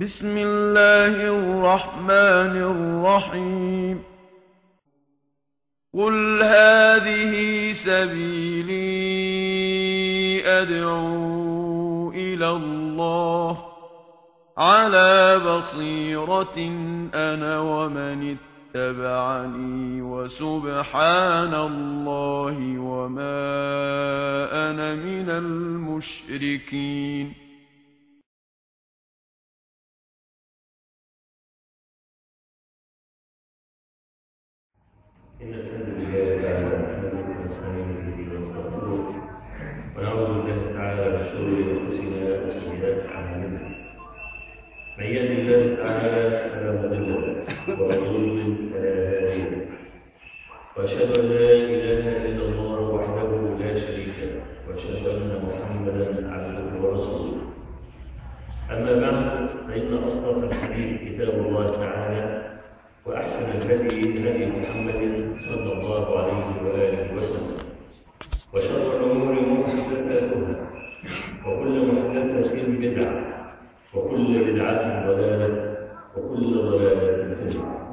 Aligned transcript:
بسم 0.00 0.38
الله 0.38 1.28
الرحمن 1.28 2.56
الرحيم. 2.56 4.02
قل 5.94 6.42
هذه 6.42 7.72
سبيلي 7.72 8.76
أدعو 10.46 12.12
إلى 12.12 12.50
الله. 12.50 13.58
على 14.58 15.38
بصيرة 15.38 16.58
أنا 17.14 17.60
ومن 17.60 18.36
اتبعني 18.74 20.02
وسبحان 20.02 21.54
الله 21.54 22.78
وما 22.78 23.48
أنا 24.52 24.94
من 24.94 25.30
المشركين. 25.30 27.45
إن 35.42 35.52
الحمد 35.54 35.88
لله 35.98 36.42
تعالى 36.42 36.66
نحمده 36.66 37.24
ونستعين 37.28 37.88
به 38.06 38.36
ونستغفره 38.36 39.14
ونعوذ 39.96 40.28
بالله 40.34 40.60
تعالى 40.74 41.04
من 41.12 41.68
أنفسنا 41.76 42.22
وسيئات 42.46 42.98
أعمالنا. 43.14 43.60
من 44.98 45.04
يهد 45.04 45.30
الله 45.38 45.76
تعالى 45.76 46.50
فلا 46.50 46.72
مضل 46.72 47.08
له 47.12 47.80
ومن 47.80 48.00
وأشهد 50.76 51.18
أن 51.18 51.24
لا 51.24 51.50
إله 51.52 52.04
إلا 52.28 52.42
الله 52.48 52.80
وحده 52.80 53.30
لا 53.60 53.80
شريك 53.80 54.16
له 54.18 54.40
وأشهد 54.68 55.06
أن 55.06 55.30
محمدا 55.48 56.30
عبده 56.32 56.88
ورسوله. 56.88 57.36
أما 58.72 58.92
بعد 59.00 59.48
فإن 59.68 60.04
أصدق 60.04 60.36
الحديث 60.48 60.90
كتاب 61.04 61.28
الله 61.28 61.76
تعالى 61.76 62.42
وأحسن 63.06 63.44
الهدي 63.50 64.00
هدي 64.18 64.46
محمد 64.46 65.25
صلى 65.38 65.72
الله 65.72 66.18
عليه 66.18 66.44
وآله 66.64 67.18
وسلم. 67.18 67.58
وشر 68.54 68.96
الأمور 68.96 69.32
محدثاتها. 69.32 70.66
وكل 71.46 71.92
محدثة 71.92 72.62
بدعة. 72.68 73.14
وكل 73.94 74.52
بدعة 74.52 75.06
ضلالة. 75.06 75.76
وكل 76.16 76.54
ضلالة 76.54 77.34
في 77.34 77.42
النار. 77.42 77.85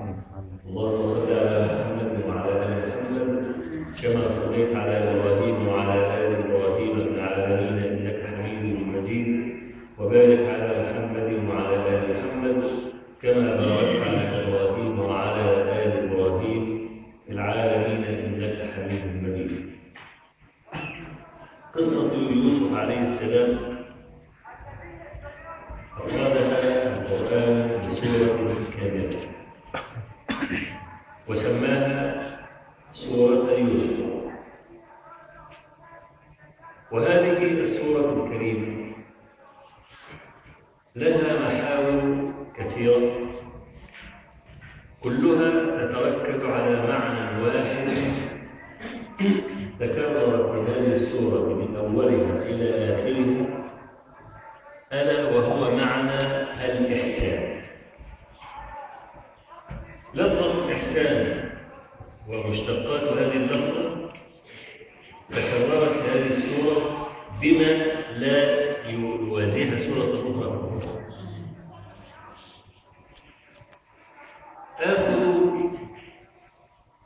سورة 69.84 70.84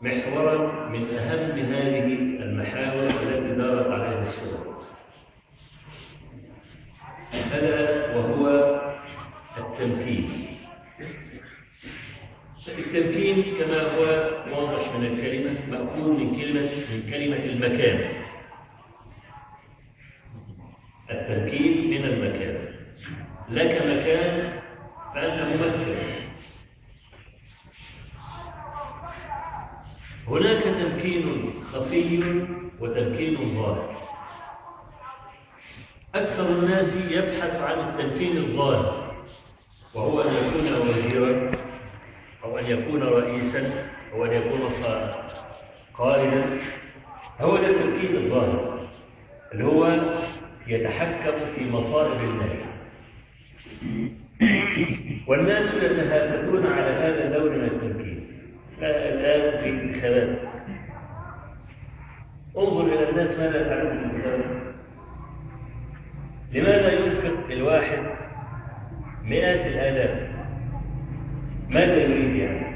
محورا 0.01 0.89
من 0.89 1.03
أهم 1.05 1.59
هذه 1.59 2.13
المحاور 2.43 3.03
التي 3.03 3.55
دارت 3.55 4.27
السورة. 4.27 4.83
ألا 7.53 8.15
وهو 8.15 8.43
التمكين. 9.57 10.47
التمكين 12.67 13.43
كما 13.59 13.81
هو 13.81 14.03
واضح 14.51 14.95
من 14.95 15.05
الكلمة 15.05 15.55
مأخوذ 15.71 16.09
من 16.09 16.41
كلمة 16.41 16.69
من 16.91 17.11
كلمة 17.11 17.43
المكان 17.43 17.99
التمكين 21.11 21.89
من 21.89 22.05
المكان 22.05 22.67
لك 23.57 23.81
مكان 23.81 24.59
فأنت 25.15 25.61
ممكن 25.61 25.95
هناك 30.27 30.63
تمكين 30.63 31.53
خفي 31.73 32.45
وتمكين 32.79 33.55
ظاهر. 33.55 33.95
أكثر 36.15 36.49
الناس 36.49 37.11
يبحث 37.11 37.61
عن 37.61 37.79
التمكين 37.89 38.37
الظاهر 38.37 39.15
وهو 39.93 40.21
أن 40.21 40.27
يكون 40.27 40.89
وزيرا 40.89 41.51
أو 42.43 42.57
أن 42.59 42.65
يكون 42.65 43.03
رئيسا 43.03 43.89
أو 44.13 44.25
أن 44.25 44.31
يكون 44.33 44.69
قائدا. 45.93 46.59
هو 47.39 47.55
التمكين 47.55 48.15
الظاهر 48.15 48.87
اللي 49.53 49.63
هو 49.65 50.01
يتحكم 50.67 51.53
في 51.55 51.69
مصائب 51.69 52.21
الناس. 52.21 52.76
والناس 55.27 55.75
يتهافتون 55.75 56.65
على 56.65 56.91
هذا 56.91 57.27
اللون 57.27 57.57
من 57.57 57.63
التمكين 57.63 58.27
الآن 58.81 59.63
في 59.63 59.69
الانتخابات 59.69 60.39
انظر 62.57 62.85
إلى 62.85 63.09
الناس 63.09 63.39
ماذا 63.39 63.61
يفعلون 63.61 63.97
في 63.97 64.05
الانتخابات 64.05 64.67
لماذا 66.51 66.91
ينفق 66.91 67.51
الواحد 67.51 67.99
مئات 69.23 69.65
الآلاف؟ 69.65 70.29
ماذا 71.69 71.95
يريد 71.95 72.35
يعني؟ 72.35 72.67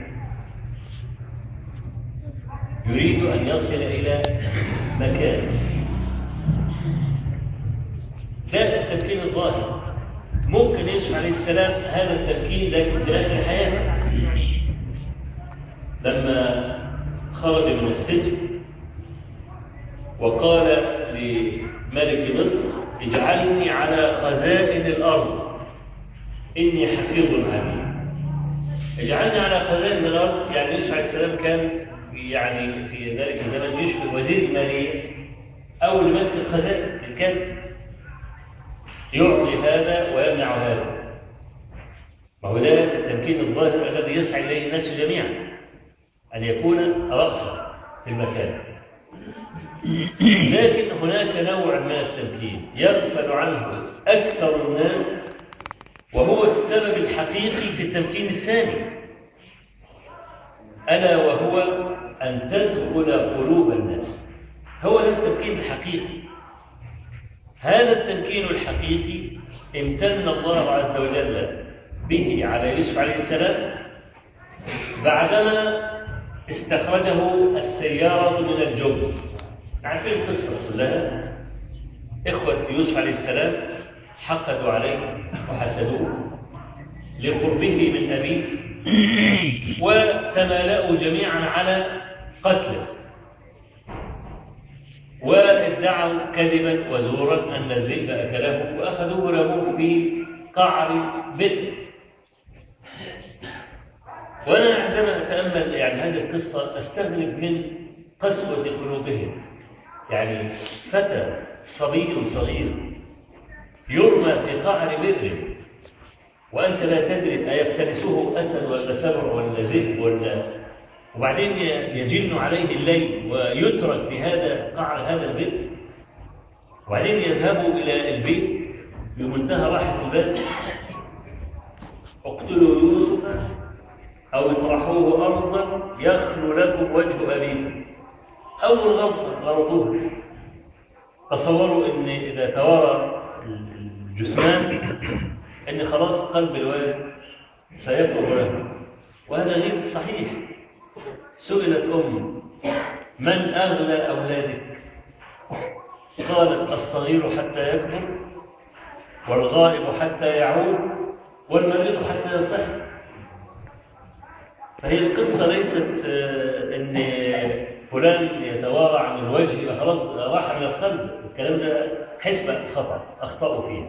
يريد 2.86 3.24
أن 3.24 3.48
يصل 3.48 3.76
إلى 3.76 4.22
مكان. 5.00 5.48
لا 8.54 8.94
التمكين 8.94 9.20
الظاهر. 9.22 9.81
ممكن 10.52 10.90
يوسف 10.90 11.16
عليه 11.16 11.30
السلام 11.30 11.82
هذا 11.82 12.14
التمكين 12.14 12.72
لكن 12.72 13.06
في 13.06 13.22
آخر 13.22 13.44
حياته؟ 13.44 13.92
لما 16.06 16.78
خرج 17.34 17.68
من 17.68 17.88
السجن 17.88 18.38
وقال 20.20 20.68
لملك 21.14 22.36
مصر 22.36 22.70
اجعلني 23.02 23.70
على 23.70 24.14
خزائن 24.14 24.86
الأرض 24.86 25.52
إني 26.58 26.88
حفيظ 26.88 27.26
عليم 27.26 28.12
اجعلني 29.00 29.40
على 29.40 29.60
خزائن 29.60 30.06
الأرض 30.06 30.52
يعني 30.52 30.74
يوسف 30.74 30.92
عليه 30.92 31.04
السلام 31.04 31.36
كان 31.36 31.70
يعني 32.14 32.88
في 32.88 33.18
ذلك 33.18 33.42
الزمن 33.46 33.80
يشبه 33.80 34.14
وزير 34.14 34.50
المالية 34.50 35.02
أو 35.84 36.00
اللي 36.00 36.14
ماسك 36.14 36.36
الخزائن 36.36 37.00
الكامل 37.10 37.56
يعطي 39.14 39.56
هذا 39.58 40.16
ويمنع 40.16 40.56
هذا. 40.56 41.02
ما 42.44 42.50
هو 42.50 42.58
ده 42.58 42.84
التمكين 42.84 43.40
الظاهر 43.40 43.88
الذي 43.88 44.12
يسعى 44.12 44.46
إليه 44.46 44.68
الناس 44.68 45.02
جميعا 45.02 45.58
أن 46.36 46.44
يكون 46.44 47.10
رأسا 47.12 47.76
في 48.04 48.10
المكان. 48.10 48.60
لكن 50.52 50.92
هناك 50.92 51.36
نوع 51.36 51.80
من 51.80 51.92
التمكين 51.92 52.72
يغفل 52.76 53.32
عنه 53.32 53.84
أكثر 54.08 54.68
الناس 54.68 55.22
وهو 56.14 56.44
السبب 56.44 56.98
الحقيقي 56.98 57.74
في 57.74 57.84
التمكين 57.84 58.28
الثاني. 58.28 59.02
ألا 60.90 61.18
وهو 61.18 61.60
أن 62.22 62.50
تدخل 62.52 63.12
قلوب 63.38 63.72
الناس. 63.72 64.28
هو 64.84 65.02
ده 65.02 65.10
التمكين 65.10 65.60
الحقيقي. 65.60 66.21
هذا 67.62 67.92
التمكين 67.92 68.46
الحقيقي 68.46 69.38
امتن 69.76 70.28
الله 70.30 70.72
عز 70.72 70.98
وجل 70.98 71.64
به 72.10 72.42
على 72.46 72.70
يوسف 72.76 72.98
عليه 73.00 73.14
السلام 73.14 73.76
بعدما 75.04 75.92
استخرجه 76.50 77.34
السيارة 77.58 78.40
من 78.42 78.62
الجب 78.62 79.14
عارفين 79.84 80.12
القصة 80.14 80.74
كلها؟ 80.74 81.32
إخوة 82.28 82.68
يوسف 82.70 82.98
عليه 82.98 83.10
السلام 83.10 83.54
حقدوا 84.18 84.72
عليه 84.72 85.00
وحسدوه 85.50 86.32
لقربه 87.20 87.92
من 87.92 88.12
أبيه 88.14 88.44
وتمالأوا 89.82 90.96
جميعا 90.96 91.40
على 91.40 91.86
قتله. 92.44 92.86
وادعوا 95.24 96.32
كذبا 96.36 96.90
وزورا 96.92 97.58
أن 97.58 97.72
الذئب 97.72 98.10
أكله 98.10 98.80
وأخذوه 98.80 99.32
له 99.32 99.78
في 99.78 100.22
قعر 100.56 100.90
بئر 101.38 101.74
وأنا 104.48 104.76
عندما 104.76 105.18
أتأمل 105.18 105.74
يعني 105.74 106.02
هذه 106.02 106.22
القصة 106.22 106.78
أستغرب 106.78 107.40
من 107.40 107.64
قسوة 108.22 108.64
قلوبهم. 108.64 109.42
يعني 110.12 110.50
فتى 110.90 111.44
صبي 111.64 112.26
صغير 112.26 112.74
يرمى 113.90 114.34
في 114.34 114.62
قعر 114.62 114.98
بئر 114.98 115.38
وأنت 116.54 116.84
لا 116.84 117.08
تدري 117.08 117.52
أيفترسه 117.52 118.40
أسد 118.40 118.72
ولا 118.72 118.94
سبع 118.94 119.24
ولا 119.24 119.62
ذئب 119.62 120.00
ولا 120.00 120.61
وبعدين 121.16 121.52
يجن 121.98 122.38
عليه 122.38 122.76
الليل 122.76 123.32
ويترك 123.32 124.10
في 124.10 124.20
هذا 124.20 124.76
قعر 124.78 125.00
هذا 125.00 125.32
البئر 125.32 125.70
وبعدين 126.88 127.16
يذهبوا 127.16 127.74
إلى 127.74 128.16
البيت 128.16 128.62
بمنتهى 129.18 129.70
راحة 129.70 130.06
البال 130.06 130.38
اقتلوا 132.26 132.82
يوسف 132.82 133.26
أو 134.34 134.52
اطرحوه 134.52 135.26
أرضا 135.26 135.96
يخلو 136.00 136.54
لكم 136.54 136.96
وجه 136.96 137.36
أبيكم 137.36 137.86
أول 138.64 138.78
غلطة 138.78 139.40
غلطوها 139.44 140.00
تصوروا 141.32 141.86
إن 141.86 142.10
إذا 142.10 142.50
توارى 142.50 143.24
الجثمان 143.46 144.80
إن 145.70 145.88
خلاص 145.88 146.26
قلب 146.26 146.56
الولد 146.56 147.12
له. 148.36 148.66
وهذا 149.30 149.52
غير 149.52 149.84
صحيح. 149.84 150.32
سئلت 151.42 151.84
أم 151.94 152.42
من 153.20 153.54
أغلى 153.54 154.10
أولادك؟ 154.10 154.62
قالت 156.30 156.72
الصغير 156.72 157.30
حتى 157.30 157.70
يكبر 157.76 158.02
والغائب 159.30 159.84
حتى 160.02 160.26
يعود 160.26 160.80
والمريض 161.50 162.04
حتى 162.04 162.36
يصح 162.36 162.66
فهي 164.82 164.98
القصة 164.98 165.48
ليست 165.48 166.06
أن 166.76 166.96
فلان 167.92 168.44
يتوارى 168.44 169.08
عن 169.08 169.20
الوجه 169.20 169.52
يبقى 169.52 169.80
خلاص 169.80 170.00
راح 170.18 170.56
من 170.58 170.64
القلب. 170.64 171.10
الكلام 171.32 171.60
ده 171.60 171.88
حسبة 172.20 172.60
خطأ 172.76 173.02
أخطأوا 173.22 173.68
فيه. 173.68 173.86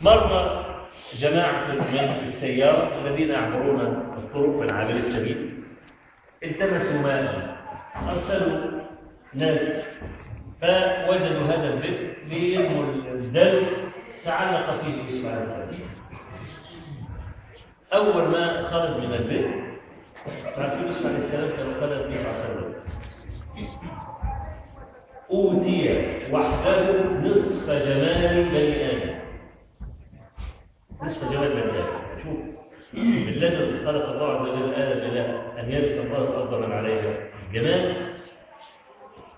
مرة 0.00 0.64
جماعة 1.12 1.72
من 1.72 2.22
السيارة 2.22 3.00
الذين 3.00 3.30
يعبرون 3.30 3.80
الطرق 4.16 4.48
من 4.48 4.72
عابر 4.72 4.90
السبيل 4.90 5.50
التمسوا 6.42 7.02
ماء 7.02 7.56
أرسلوا 8.10 8.80
ناس 9.34 9.82
فوجدوا 10.60 11.46
هذا 11.46 11.74
البئر 11.74 12.14
ليرموا 12.28 12.84
الدلو 13.12 13.62
تعلق 14.24 14.80
فيه 14.82 15.02
يوسف 15.02 15.26
عليه 15.26 15.42
السلام 15.42 15.68
أول 17.92 18.28
ما 18.28 18.62
خرج 18.70 19.04
من 19.04 19.14
البئر 19.14 19.64
بعد 20.56 20.86
يوسف 20.86 21.06
عليه 21.06 21.16
السلام 21.16 21.50
كما 21.56 21.80
قال 21.80 21.92
النبي 21.92 22.18
صلى 22.18 22.30
الله 22.30 22.44
عليه 22.44 22.54
وسلم 22.54 22.74
أوتي 25.30 26.08
وحده 26.32 27.02
نصف 27.22 27.70
جمال 27.70 28.44
بني 28.44 28.90
آدم 28.90 29.13
بني 31.04 31.46
آدم 31.46 31.86
شوف 32.22 32.38
الذي 33.28 33.84
خلق 33.86 34.08
الله 34.08 34.40
عز 34.40 34.48
وجل 34.48 34.74
آدم 34.74 34.98
إلى 34.98 35.20
أن 35.60 35.72
يرث 35.72 36.06
الله 36.06 36.42
أفضل 36.42 36.66
من 36.66 36.72
عليها. 36.72 37.14
الجمال 37.48 38.14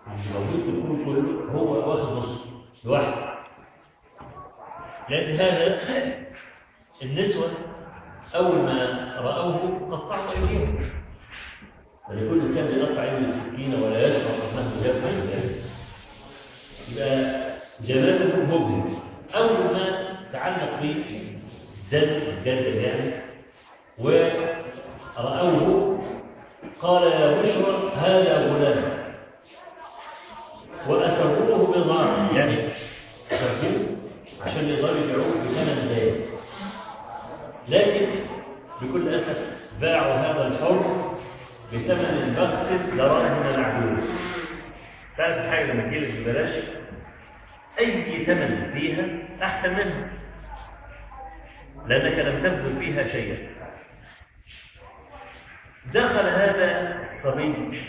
الموجود 0.07 0.63
في 0.63 0.69
الكون 0.69 1.05
كله 1.05 1.53
هو 1.53 1.91
واخد 1.91 2.13
نصف 2.13 2.47
لوحده. 2.85 3.37
لأن 5.09 5.37
هذا 5.37 5.81
النسوة 7.03 7.49
أول 8.35 8.57
ما 8.57 9.15
رأوه 9.21 9.89
قطعوا 9.91 10.33
أيديهم. 10.33 10.91
فلكل 12.09 12.41
إنسان 12.41 12.79
يقطع 12.79 13.05
يده 13.05 13.19
بالسكينة 13.19 13.85
ولا 13.85 14.09
يشعر 14.09 14.35
أنه 14.55 14.87
يفعل 14.87 15.13
ذلك. 15.13 15.63
يبقى 16.93 17.57
جماله 17.81 18.45
مبهر 18.45 18.89
أول 19.35 19.75
ما 19.75 20.07
تعلق 20.33 20.83
به 20.83 21.36
دم 21.93 21.99
الجلد 21.99 22.75
يعني. 22.75 23.11
ورأوه 23.99 25.99
قال 26.83 27.03
يا 27.03 27.43
بشرى 27.43 27.93
هذا 27.97 28.47
غلام. 28.47 28.97
وأسروه 30.89 31.75
بضاعة 31.77 32.37
يعني 32.37 32.57
عشان 34.47 34.69
يقدروا 34.69 34.97
يبيعوه 34.97 35.27
بثمن 35.27 35.89
زايد 35.89 36.15
لكن 37.69 38.07
بكل 38.83 39.15
أسف 39.15 39.51
باعوا 39.81 40.15
هذا 40.15 40.47
الحر 40.47 41.15
بثمن 41.73 42.35
بخس 42.39 42.93
دراهم 42.95 43.61
معدودة 43.61 44.03
تعرف 45.17 45.37
الحاجة 45.45 45.73
لما 45.73 45.83
تجيلك 45.83 46.11
ببلاش؟ 46.21 46.53
أي 47.79 48.25
ثمن 48.25 48.71
فيها 48.75 49.05
أحسن 49.43 49.71
منها 49.73 50.09
لأنك 51.87 52.19
لم 52.19 52.43
تبذل 52.43 52.81
فيها 52.81 53.05
شيئا. 53.05 53.37
دخل 55.95 56.29
هذا 56.29 57.01
الصبي 57.03 57.83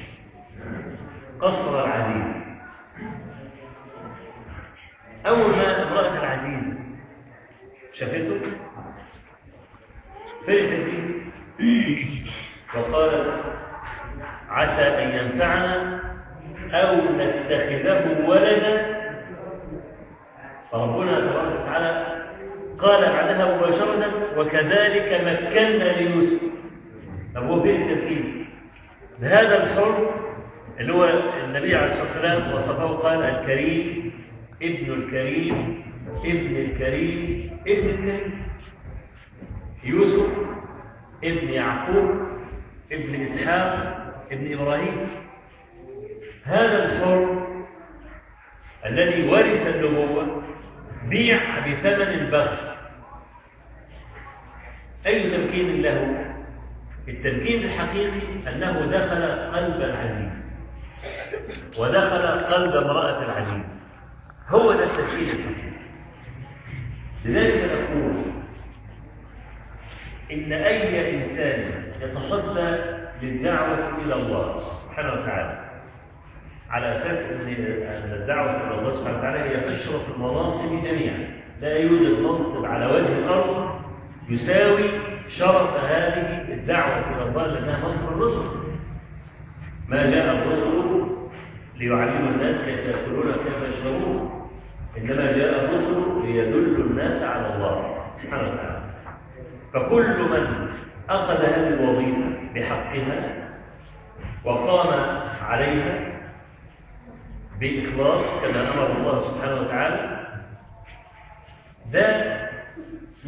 قصر 1.42 1.86
العزيز. 1.86 2.38
أول 5.26 5.50
ما 5.50 5.84
امرأة 5.84 6.20
العزيز 6.20 6.78
شافته 7.94 8.40
فرحت 10.48 11.04
به 11.60 12.26
وقالت 12.76 13.44
عسى 14.50 14.84
أن 14.84 15.10
ينفعنا 15.10 16.02
أو 16.72 16.96
نتخذه 16.96 18.28
ولدا. 18.28 18.98
فربنا 20.72 21.20
تبارك 21.20 21.62
وتعالى 21.62 21.92
قال 22.80 23.02
بعدها 23.02 23.58
مباشرة 23.58 23.87
وكذلك 24.38 25.22
مكنا 25.26 25.98
ليوسف. 25.98 26.42
طب 27.36 27.44
هو 27.44 27.64
فين 27.64 27.82
التفكير؟ 27.82 28.46
بهذا 29.22 29.64
الحر 29.64 30.16
اللي 30.80 30.94
هو 30.94 31.22
النبي 31.46 31.76
عليه 31.76 31.92
الصلاة 31.92 32.02
والسلام 32.02 32.54
وصفه 32.54 32.86
قال 32.86 33.22
الكريم 33.24 34.12
ابن 34.62 34.94
الكريم 34.94 35.84
ابن 36.26 36.56
الكريم 36.56 37.50
ابن 37.68 37.90
الكريم. 37.90 38.48
يوسف 39.84 40.30
ابن 41.24 41.50
يعقوب 41.50 42.12
ابن 42.92 43.22
إسحاق 43.22 43.98
ابن 44.32 44.54
إبراهيم. 44.54 45.08
هذا 46.44 46.86
الحر 46.86 47.48
الذي 48.86 49.30
ورث 49.30 49.76
النبوة 49.76 50.44
بيع 51.10 51.60
بثمن 51.60 52.30
بخس 52.32 52.87
أي 55.06 55.38
تمكين 55.38 55.82
له؟ 55.82 56.26
التمكين 57.08 57.64
الحقيقي 57.64 58.22
أنه 58.48 58.86
دخل 58.86 59.24
قلب 59.56 59.82
العزيز. 59.82 60.58
ودخل 61.80 62.28
قلب 62.28 62.76
امرأة 62.76 63.24
العزيز. 63.24 63.64
هو 64.50 64.74
ده 64.74 64.84
التمكين 64.84 65.20
الحقيقي. 65.20 65.68
لذلك 67.26 67.72
نقول 67.72 68.16
إن 70.32 70.54
أي 70.54 71.24
إنسان 71.24 71.84
يتصدى 72.02 72.78
للدعوة 73.22 73.98
إلى 73.98 74.14
الله 74.14 74.74
سبحانه 74.76 75.14
وتعالى 75.14 75.68
على 76.70 76.92
أساس 76.92 77.32
أن 77.32 77.48
الدعوة 78.14 78.68
إلى 78.68 78.80
الله 78.80 78.94
سبحانه 78.94 79.18
وتعالى 79.18 79.40
هي 79.40 79.70
أشرف 79.70 80.16
المناصب 80.16 80.84
جميعا. 80.84 81.28
لا 81.62 81.78
يوجد 81.78 82.20
منصب 82.20 82.66
على 82.66 82.86
وجه 82.86 83.18
الأرض 83.20 83.82
يساوي 84.30 84.90
شرف 85.28 85.84
هذه 85.84 86.54
الدعوة 86.54 87.16
إلى 87.16 87.30
الله 87.30 87.48
لأنها 87.48 87.88
منصب 87.88 88.12
الرسل. 88.12 88.46
ما 89.88 90.10
جاء 90.12 90.36
الرسل 90.36 91.08
ليعلموا 91.76 92.30
الناس 92.30 92.66
كيف 92.66 92.80
يأكلون 92.80 93.30
وكيف 93.30 93.64
يشربون 93.70 94.50
إنما 94.98 95.32
جاء 95.32 95.66
الرسل 95.66 96.22
ليدلوا 96.24 96.86
الناس 96.86 97.24
على 97.24 97.56
الله 97.56 98.04
سبحانه 98.18 98.52
وتعالى. 98.52 98.82
فكل 99.74 100.24
من 100.30 100.68
أخذ 101.10 101.36
هذه 101.36 101.68
الوظيفة 101.68 102.28
بحقها 102.56 103.48
وقام 104.46 105.20
عليها 105.42 106.08
بإخلاص 107.60 108.42
كما 108.42 108.74
أمر 108.74 108.98
الله 108.98 109.22
سبحانه 109.22 109.62
وتعالى 109.62 110.28
ده 111.92 112.47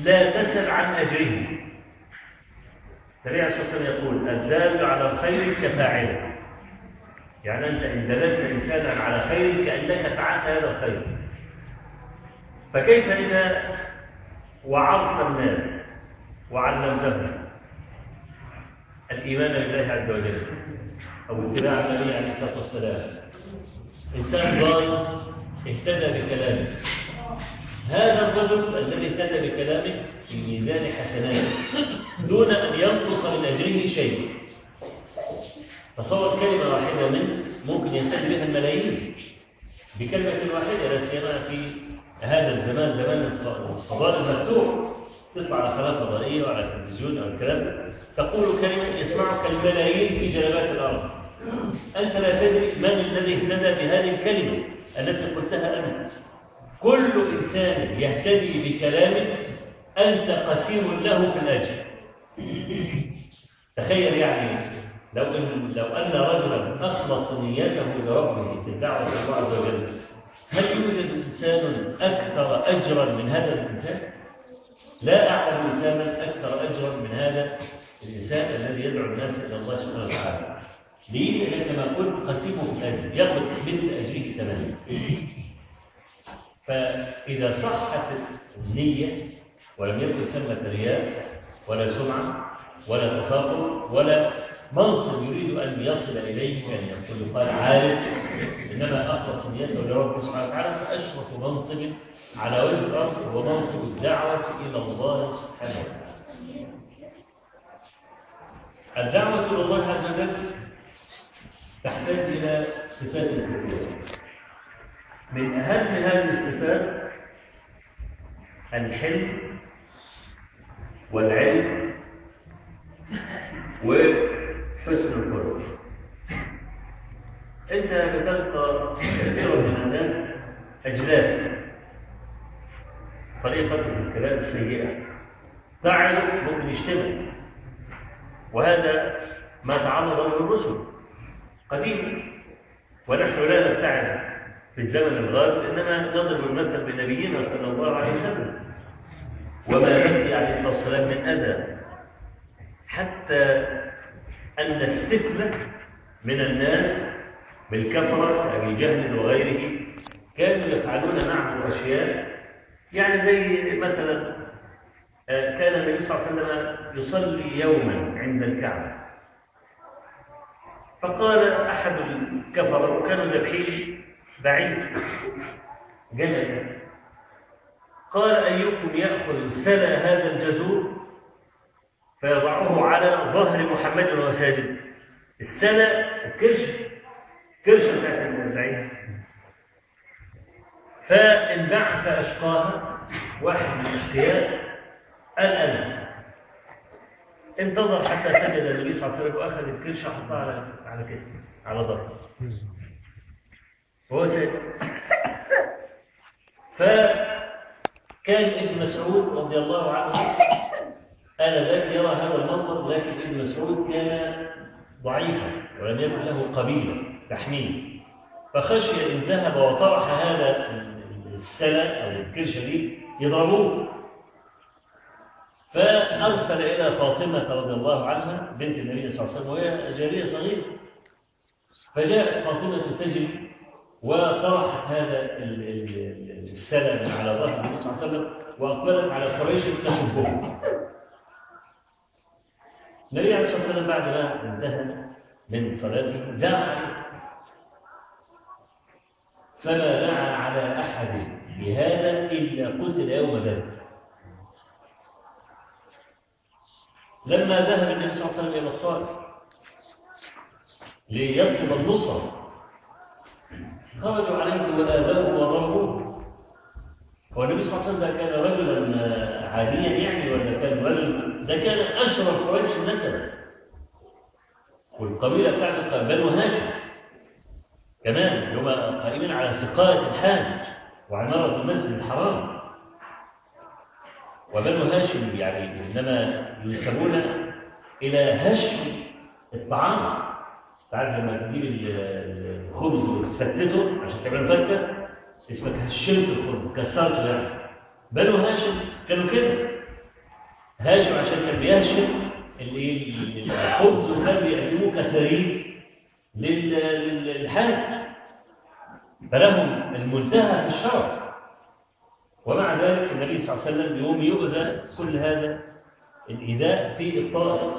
لا 0.03 0.41
تسل 0.41 0.71
عن 0.71 0.93
أجره. 0.93 1.59
النبي 3.25 3.41
عليه 3.41 3.47
الصلاة 3.47 3.61
والسلام 3.61 3.83
يقول 3.83 4.29
الدال 4.29 4.85
على 4.85 5.11
الخير 5.11 5.53
كفاعله. 5.53 6.35
يعني 7.45 7.69
أنت 7.69 7.83
إن 7.83 8.07
دللت 8.07 8.51
إنسانا 8.51 9.03
على 9.03 9.29
خير 9.29 9.65
كأنك 9.65 10.07
فعلت 10.15 10.43
هذا 10.43 10.71
الخير. 10.71 11.17
فكيف 12.73 13.09
إذا 13.09 13.63
وعظت 14.65 15.27
الناس 15.27 15.89
وعلمتهم 16.51 17.31
الإيمان 19.11 19.51
بالله 19.51 19.93
عز 19.93 20.09
وجل 20.09 20.41
أو 21.29 21.51
اتباع 21.51 21.73
النبي 21.73 22.13
عليه 22.13 22.31
الصلاة 22.31 22.57
والسلام؟ 22.57 23.09
إنسان 24.15 24.61
ضال 24.61 24.93
اهتدى 25.67 26.19
بكلامه. 26.19 26.67
هذا 27.89 28.33
الرجل 28.33 28.77
الذي 28.77 29.07
اهتدى 29.07 29.47
بكلامه 29.47 29.95
في 30.27 30.35
ميزان 30.47 30.85
حسناته 30.91 31.47
دون 32.29 32.51
أن 32.51 32.79
ينقص 32.79 33.25
من 33.25 33.45
أجره 33.45 33.87
شيء. 33.87 34.29
تصور 35.97 36.39
كلمة 36.39 36.73
واحدة 36.73 37.09
منه 37.09 37.43
ممكن 37.67 37.95
يهتدي 37.95 38.35
بها 38.35 38.45
الملايين. 38.45 39.13
بكلمة 39.99 40.53
واحدة 40.53 40.87
لا 40.89 40.99
سيما 40.99 41.39
في 41.49 41.57
هذا 42.21 42.53
الزمان 42.53 42.97
زمان 43.03 43.39
الفضاء 43.77 44.19
المفتوح. 44.19 44.65
تطلع 45.35 45.55
على 45.55 45.69
قناة 45.69 46.05
فضائية 46.05 46.43
وعلى 46.43 46.65
التلفزيون 46.65 47.17
أو 47.17 47.27
الكلام. 47.27 47.91
تقول 48.17 48.61
كلمة 48.61 48.99
يسمعك 48.99 49.49
الملايين 49.49 50.19
في 50.19 50.31
جنبات 50.31 50.69
الأرض. 50.69 51.09
أنت 51.97 52.15
لا 52.15 52.39
تدري 52.39 52.75
من 52.75 52.85
الذي 52.85 53.33
اهتدى 53.33 53.71
بهذه 53.79 54.09
الكلمة 54.09 54.63
التي 54.99 55.35
قلتها 55.35 55.79
أنت. 55.79 56.11
كل 56.81 57.37
إنسان 57.37 57.99
يهتدي 57.99 58.69
بكلامك 58.69 59.37
أنت 59.97 60.31
قسيم 60.31 60.99
له 61.03 61.29
في 61.29 61.39
الأجر 61.39 61.85
تخيل 63.77 64.13
يعني 64.13 64.59
لو 65.13 65.23
إن 65.23 65.73
لو 65.75 65.85
أن 65.85 66.11
رجلا 66.11 66.91
أخلص 66.91 67.31
نيته 67.31 67.93
لربه 68.05 68.63
في 68.63 68.69
الدعوة 68.69 69.07
الله 69.07 69.35
عز 69.35 69.53
وجل 69.53 69.87
هل 70.49 70.63
يوجد 70.63 71.23
إنسان 71.25 71.95
أكثر 72.01 72.69
أجرا 72.69 73.05
من 73.05 73.29
هذا 73.29 73.53
الإنسان؟ 73.53 73.99
لا 75.03 75.31
أعلم 75.31 75.69
إنسانا 75.69 76.23
أكثر 76.23 76.63
أجرا 76.63 76.95
من 76.95 77.11
هذا 77.11 77.57
الإنسان 78.03 78.61
الذي 78.61 78.83
يدعو 78.83 79.05
الناس 79.05 79.39
إلى 79.39 79.55
الله 79.55 79.75
سبحانه 79.75 80.03
وتعالى. 80.03 80.59
ليه؟ 81.11 81.49
لأن 81.49 81.63
كما 81.63 81.83
قلت 81.83 82.29
قسيمه 82.29 82.63
في 82.63 82.79
الأجر، 82.79 83.15
ياخذ 83.15 83.41
مثل 83.67 83.89
أجره 83.89 84.37
تماما. 84.37 84.75
فإذا 86.69 87.53
صحت 87.53 88.07
النية 88.57 89.29
ولم 89.77 89.99
يكن 89.99 90.25
ثمة 90.33 90.69
رياء 90.69 91.25
ولا 91.67 91.89
سمعة 91.91 92.57
ولا 92.87 93.19
تفاقر 93.19 93.89
ولا 93.93 94.31
منصب 94.73 95.23
يريد 95.23 95.57
أن 95.57 95.81
يصل 95.81 96.17
إليه 96.17 96.67
كان 96.67 96.83
يقول 96.83 97.29
يقال 97.29 97.49
عالم 97.49 97.97
إنما 98.71 99.17
أخلص 99.17 99.45
نيته 99.45 99.81
لربه 99.81 100.21
سبحانه 100.21 100.47
وتعالى 100.47 100.85
فأشرف 100.85 101.39
منصب 101.39 101.91
على 102.37 102.63
وجه 102.63 102.79
الأرض 102.79 103.27
هو 103.33 103.43
منصب 103.43 103.83
الدعوة 103.83 104.39
إلى 104.65 104.77
الله 104.77 105.37
سبحانه 105.37 105.79
وتعالى. 105.79 106.09
الدعوة 108.97 109.45
إلى 109.45 109.61
الله 109.61 109.85
عز 109.85 110.05
وجل 110.13 110.33
تحتاج 111.83 112.19
إلى 112.19 112.67
صفات 112.89 113.29
كثيرة. 113.29 114.18
من 115.33 115.59
أهم 115.59 116.03
هذه 116.03 116.33
الصفات 116.33 117.11
الحلم 118.73 119.37
والعلم 121.11 121.93
وحسن 123.85 125.23
الخلق 125.23 125.79
أنت 127.71 128.15
بتلقى 128.15 128.95
كثيرا 128.99 129.55
من 129.55 129.75
الناس 129.75 130.33
أجلاف. 130.85 131.59
طريقة 133.43 133.75
الكلام 133.75 134.39
السيئة. 134.39 135.05
تعرف 135.83 136.43
ممكن 136.43 136.69
يشتمك 136.69 137.33
وهذا 138.53 139.19
ما 139.63 139.77
تعرض 139.77 140.19
له 140.19 140.39
الرسل 140.39 140.85
قديما 141.69 142.21
ونحن 143.07 143.39
لا 143.39 143.71
نبتعد. 143.73 144.28
في 144.79 144.85
الزمن 144.85 145.17
الغالب 145.17 145.69
إنما 145.69 146.07
نضرب 146.07 146.49
المثل 146.49 146.91
بنبينا 146.91 147.43
صلى 147.43 147.67
الله 147.67 147.95
عليه 147.95 148.11
وسلم. 148.11 148.59
وما 149.67 149.89
يأتي 149.89 150.35
عليه 150.35 150.53
الصلاة 150.53 150.69
والسلام 150.69 151.07
من 151.07 151.29
أذى. 151.29 151.77
حتى 152.87 153.43
أن 154.59 154.81
السفله 154.81 155.51
من 156.23 156.41
الناس 156.41 157.07
بالكفرة 157.71 158.51
كابي 158.51 158.75
جهل 158.75 159.19
وغيره 159.19 159.79
كانوا 160.37 160.65
يفعلون 160.65 161.15
معه 161.29 161.69
أشياء. 161.69 162.39
يعني 162.93 163.21
زي 163.21 163.71
مثلا 163.79 164.35
كان 165.27 165.73
النبي 165.73 166.03
صلى 166.03 166.17
الله 166.17 166.43
عليه 166.43 166.51
وسلم 166.51 166.97
يصلي 166.97 167.59
يوما 167.59 168.19
عند 168.19 168.43
الكعبة. 168.43 168.91
فقال 171.01 171.51
أحد 171.51 171.91
الكفرة 171.91 172.97
وكانوا 172.97 173.25
ذبحين 173.25 173.99
بعيد. 174.43 174.77
جمل 176.13 176.79
قال 178.13 178.31
أيكم 178.35 178.95
يأخذ 178.95 179.49
سلا 179.49 179.97
هذا 179.97 180.31
الجزور؟ 180.31 180.99
فيضعه 182.21 182.85
على 182.85 183.33
ظهر 183.33 183.73
محمد 183.73 184.09
وهو 184.09 184.31
ساجد 184.31 184.77
السلا 185.39 186.25
الكرش. 186.25 186.71
كرش 187.65 187.85
بتاعت 187.85 188.17
البعيد. 188.17 188.89
فانبعث 191.01 192.07
أشقاها 192.07 192.99
واحد 193.41 193.77
من 193.77 193.85
الأشقياء 193.85 194.59
قال 195.37 195.47
أنا 195.47 196.09
انتظر 197.59 198.03
حتى 198.03 198.33
سجد 198.33 198.65
النبي 198.65 198.93
صلى 198.93 199.09
الله 199.09 199.19
عليه 199.19 199.29
وسلم 199.29 199.41
وأخذ 199.41 199.67
الكرش 199.67 200.05
وحطها 200.05 200.37
على 200.37 200.67
على 200.85 201.03
كتفه 201.03 201.39
على 201.65 201.79
ظهره. 201.79 202.11
وهو 204.11 204.27
سيد 204.27 204.49
فكان 206.75 207.29
ابن 208.27 208.79
مسعود 208.79 209.37
رضي 209.37 209.57
الله 209.57 209.91
عنه 209.91 210.13
آنذاك 211.41 211.91
يرى 211.91 212.07
هذا 212.07 212.35
المنظر 212.35 212.89
لكن 212.89 213.21
ابن 213.21 213.37
مسعود 213.37 213.91
كان 213.91 214.47
ضعيفا 215.03 215.51
ولم 215.81 215.99
يكن 215.99 216.19
له 216.19 216.51
قبيلة 216.55 217.03
تحميه. 217.29 217.99
فخشي 218.53 219.13
إن 219.13 219.19
ذهب 219.19 219.55
وطرح 219.55 220.09
هذا 220.09 220.67
السنة 221.35 221.83
أو 221.83 222.09
الكرشة 222.09 222.65
دي 222.65 222.99
يضربوه. 223.19 223.87
فأرسل 225.73 226.61
إلى 226.61 226.97
فاطمة 226.97 227.53
رضي 227.53 227.73
الله 227.73 228.05
عنها 228.09 228.51
بنت 228.59 228.77
النبي 228.77 229.11
صلى 229.11 229.25
الله 229.25 229.35
عليه 229.35 229.41
وسلم 229.41 229.49
وهي 229.49 229.93
جارية 229.93 230.25
صغيرة. 230.25 230.63
فجاءت 231.95 232.43
فاطمة 232.45 232.97
تجري 232.99 233.48
وطرحت 234.03 234.87
هذا 234.91 235.37
السلم 236.51 237.11
على 237.11 237.31
ظهر 237.31 237.59
النبي 237.59 237.77
صلى 237.77 237.93
الله 237.93 238.03
عليه 238.03 238.07
وسلم 238.07 238.33
وأقبلت 238.59 239.11
على 239.11 239.25
قريش 239.37 239.63
تسبهم 239.63 240.59
النبي 243.11 243.33
عليه 243.33 243.45
الصلاة 243.45 243.55
والسلام 243.57 243.87
بعد 243.87 244.01
ما 244.01 244.43
انتهى 244.43 245.05
من 245.49 245.75
صلاته 245.75 246.31
عليه 246.31 246.99
فما 249.59 250.01
دعا 250.01 250.35
على 250.35 250.81
أحد 250.81 251.39
بهذا 251.59 252.31
إلا 252.31 252.67
قتل 252.67 253.09
يوم 253.09 253.39
بدر. 253.39 253.79
لما 257.25 257.59
ذهب 257.61 257.91
النبي 257.91 258.13
صلى 258.13 258.29
الله 258.29 258.39
عليه 258.39 258.49
وسلم 258.49 258.53
إلى 258.53 258.75
الطائف 258.75 259.09
ليطلب 261.09 261.73
النصره 261.73 262.38
خرجوا 264.01 264.37
عليه 264.37 264.77
وآذوه 264.77 265.35
وضربوه. 265.35 266.23
هو 267.33 267.43
النبي 267.43 267.63
صلى 267.63 267.79
الله 267.79 268.05
عليه 268.05 268.15
وسلم 268.15 268.17
كان 268.17 268.39
رجلا 268.43 269.49
عاديا 269.49 269.89
يعني 269.89 270.31
ولا 270.31 270.43
كان 270.61 270.85
رجل 270.85 271.45
ده 271.45 271.55
كان 271.55 271.79
أشرف 271.79 272.47
قريش 272.47 272.77
نسبا 272.77 273.29
والقبيلة 274.99 275.57
بتاعته 275.57 276.03
بنو 276.03 276.27
هاشم. 276.27 276.69
كمان 278.05 278.57
هم 278.57 278.69
قائمين 279.01 279.31
على 279.31 279.53
سقاية 279.53 279.99
الحاج 279.99 280.45
وعمارة 281.09 281.61
المسجد 281.61 281.91
الحرام. 281.91 282.59
وبنو 284.53 284.83
هاشم 284.91 285.37
يعني 285.37 285.81
إنما 285.81 286.45
ينسبون 286.65 287.21
إلى 288.01 288.33
هشم 288.33 288.91
الطعام. 289.53 290.28
تعرف 290.91 291.19
لما 291.19 291.37
تجيب 291.37 291.63
ال- 291.63 292.69
الخبز 292.69 292.99
وتفتته 293.09 294.03
عشان 294.05 294.23
تعمل 294.23 294.47
فتة 294.47 294.87
اسمك 295.51 295.73
هشمت 295.75 296.29
الخبز 296.29 296.75
كسرته 296.77 297.25
يعني 297.29 297.47
بنو 298.11 298.35
هاشم 298.37 298.73
كانوا 299.07 299.29
كده. 299.29 299.69
هاشم 300.79 301.19
عشان 301.19 301.39
كان 301.45 301.59
بيهشم 301.59 302.07
الخبز 302.61 304.11
وكان 304.11 304.43
بيقدموه 304.47 304.93
لل- 306.35 307.23
للحاج 307.25 307.99
فلهم 309.31 309.95
المنتهى 309.95 310.61
في 310.63 310.67
الشرف 310.69 311.19
ومع 312.45 312.73
ذلك 312.81 313.11
النبي 313.11 313.41
صلى 313.41 313.55
الله 313.55 313.65
عليه 313.65 313.75
وسلم 313.93 314.05
يوم 314.05 314.21
يؤذى 314.21 314.81
كل 314.97 315.17
هذا 315.17 315.59
الإيذاء 316.29 316.95
في 316.97 317.19
الطائف 317.19 317.73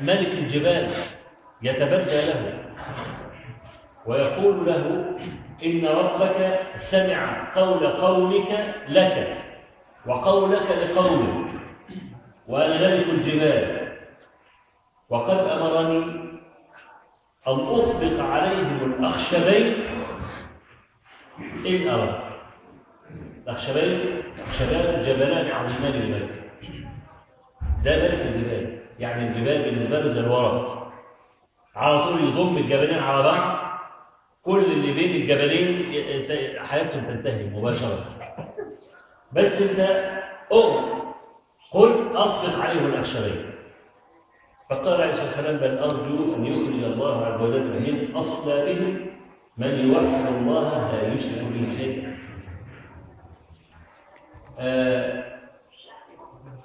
وملك 0.00 0.28
الجبال 0.28 0.90
يتبدى 1.62 2.20
له 2.26 2.58
ويقول 4.06 4.66
له 4.66 5.16
إن 5.64 5.86
ربك 5.86 6.60
سمع 6.76 7.52
قول 7.54 7.86
قومك 7.86 8.74
لك 8.88 9.36
وقولك 10.06 10.70
لقومك 10.70 11.50
وأنا 12.48 12.88
ملك 12.88 13.08
الجبال 13.08 13.88
وقد 15.08 15.38
أمرني 15.38 16.04
أن 17.48 17.60
أطبق 17.60 18.20
عليهم 18.20 18.92
الأخشبين 18.92 19.74
إن 21.66 21.88
أردت 21.88 22.22
الأخشبين 23.46 24.22
أخشبان 24.46 25.02
جبلان 25.02 25.50
عظيمان 25.50 25.94
الملك. 25.94 26.30
ده 27.84 27.96
ملك 27.96 28.20
الجبال. 28.20 28.81
يعني 29.02 29.28
الجبال 29.28 29.62
بالنسبة 29.70 30.00
له 30.00 30.08
زي 30.08 30.20
الورق 30.20 30.92
على 31.74 32.04
طول 32.04 32.28
يضم 32.28 32.56
الجبلين 32.56 32.98
على 32.98 33.22
بعض. 33.22 33.58
كل 34.42 34.64
اللي 34.64 34.92
بين 34.92 35.22
الجبلين 35.22 35.92
حياتهم 36.66 37.04
تنتهي 37.04 37.46
مباشرة. 37.46 38.04
بس 39.32 39.62
انت 39.62 39.80
اؤمن 40.52 41.02
قل 41.72 42.16
اطلق 42.16 42.58
عليهم 42.58 42.86
الاخشبين 42.86 43.50
فقال 44.70 45.00
عليه 45.00 45.10
الصلاة 45.10 45.24
والسلام 45.24 45.56
بل 45.56 45.78
أرجو 45.78 46.34
أن 46.36 46.46
يخرج 46.46 46.84
الله 46.84 47.26
عز 47.26 47.40
وجل 47.40 47.80
من 47.80 48.16
اصلابهم 48.16 49.06
من 49.58 49.68
يوحد 49.68 50.26
الله 50.26 50.92
لا 50.92 51.12
يشرك 51.14 51.42
به 51.42 51.76
شيئا. 51.76 52.16
آه، 54.58 55.31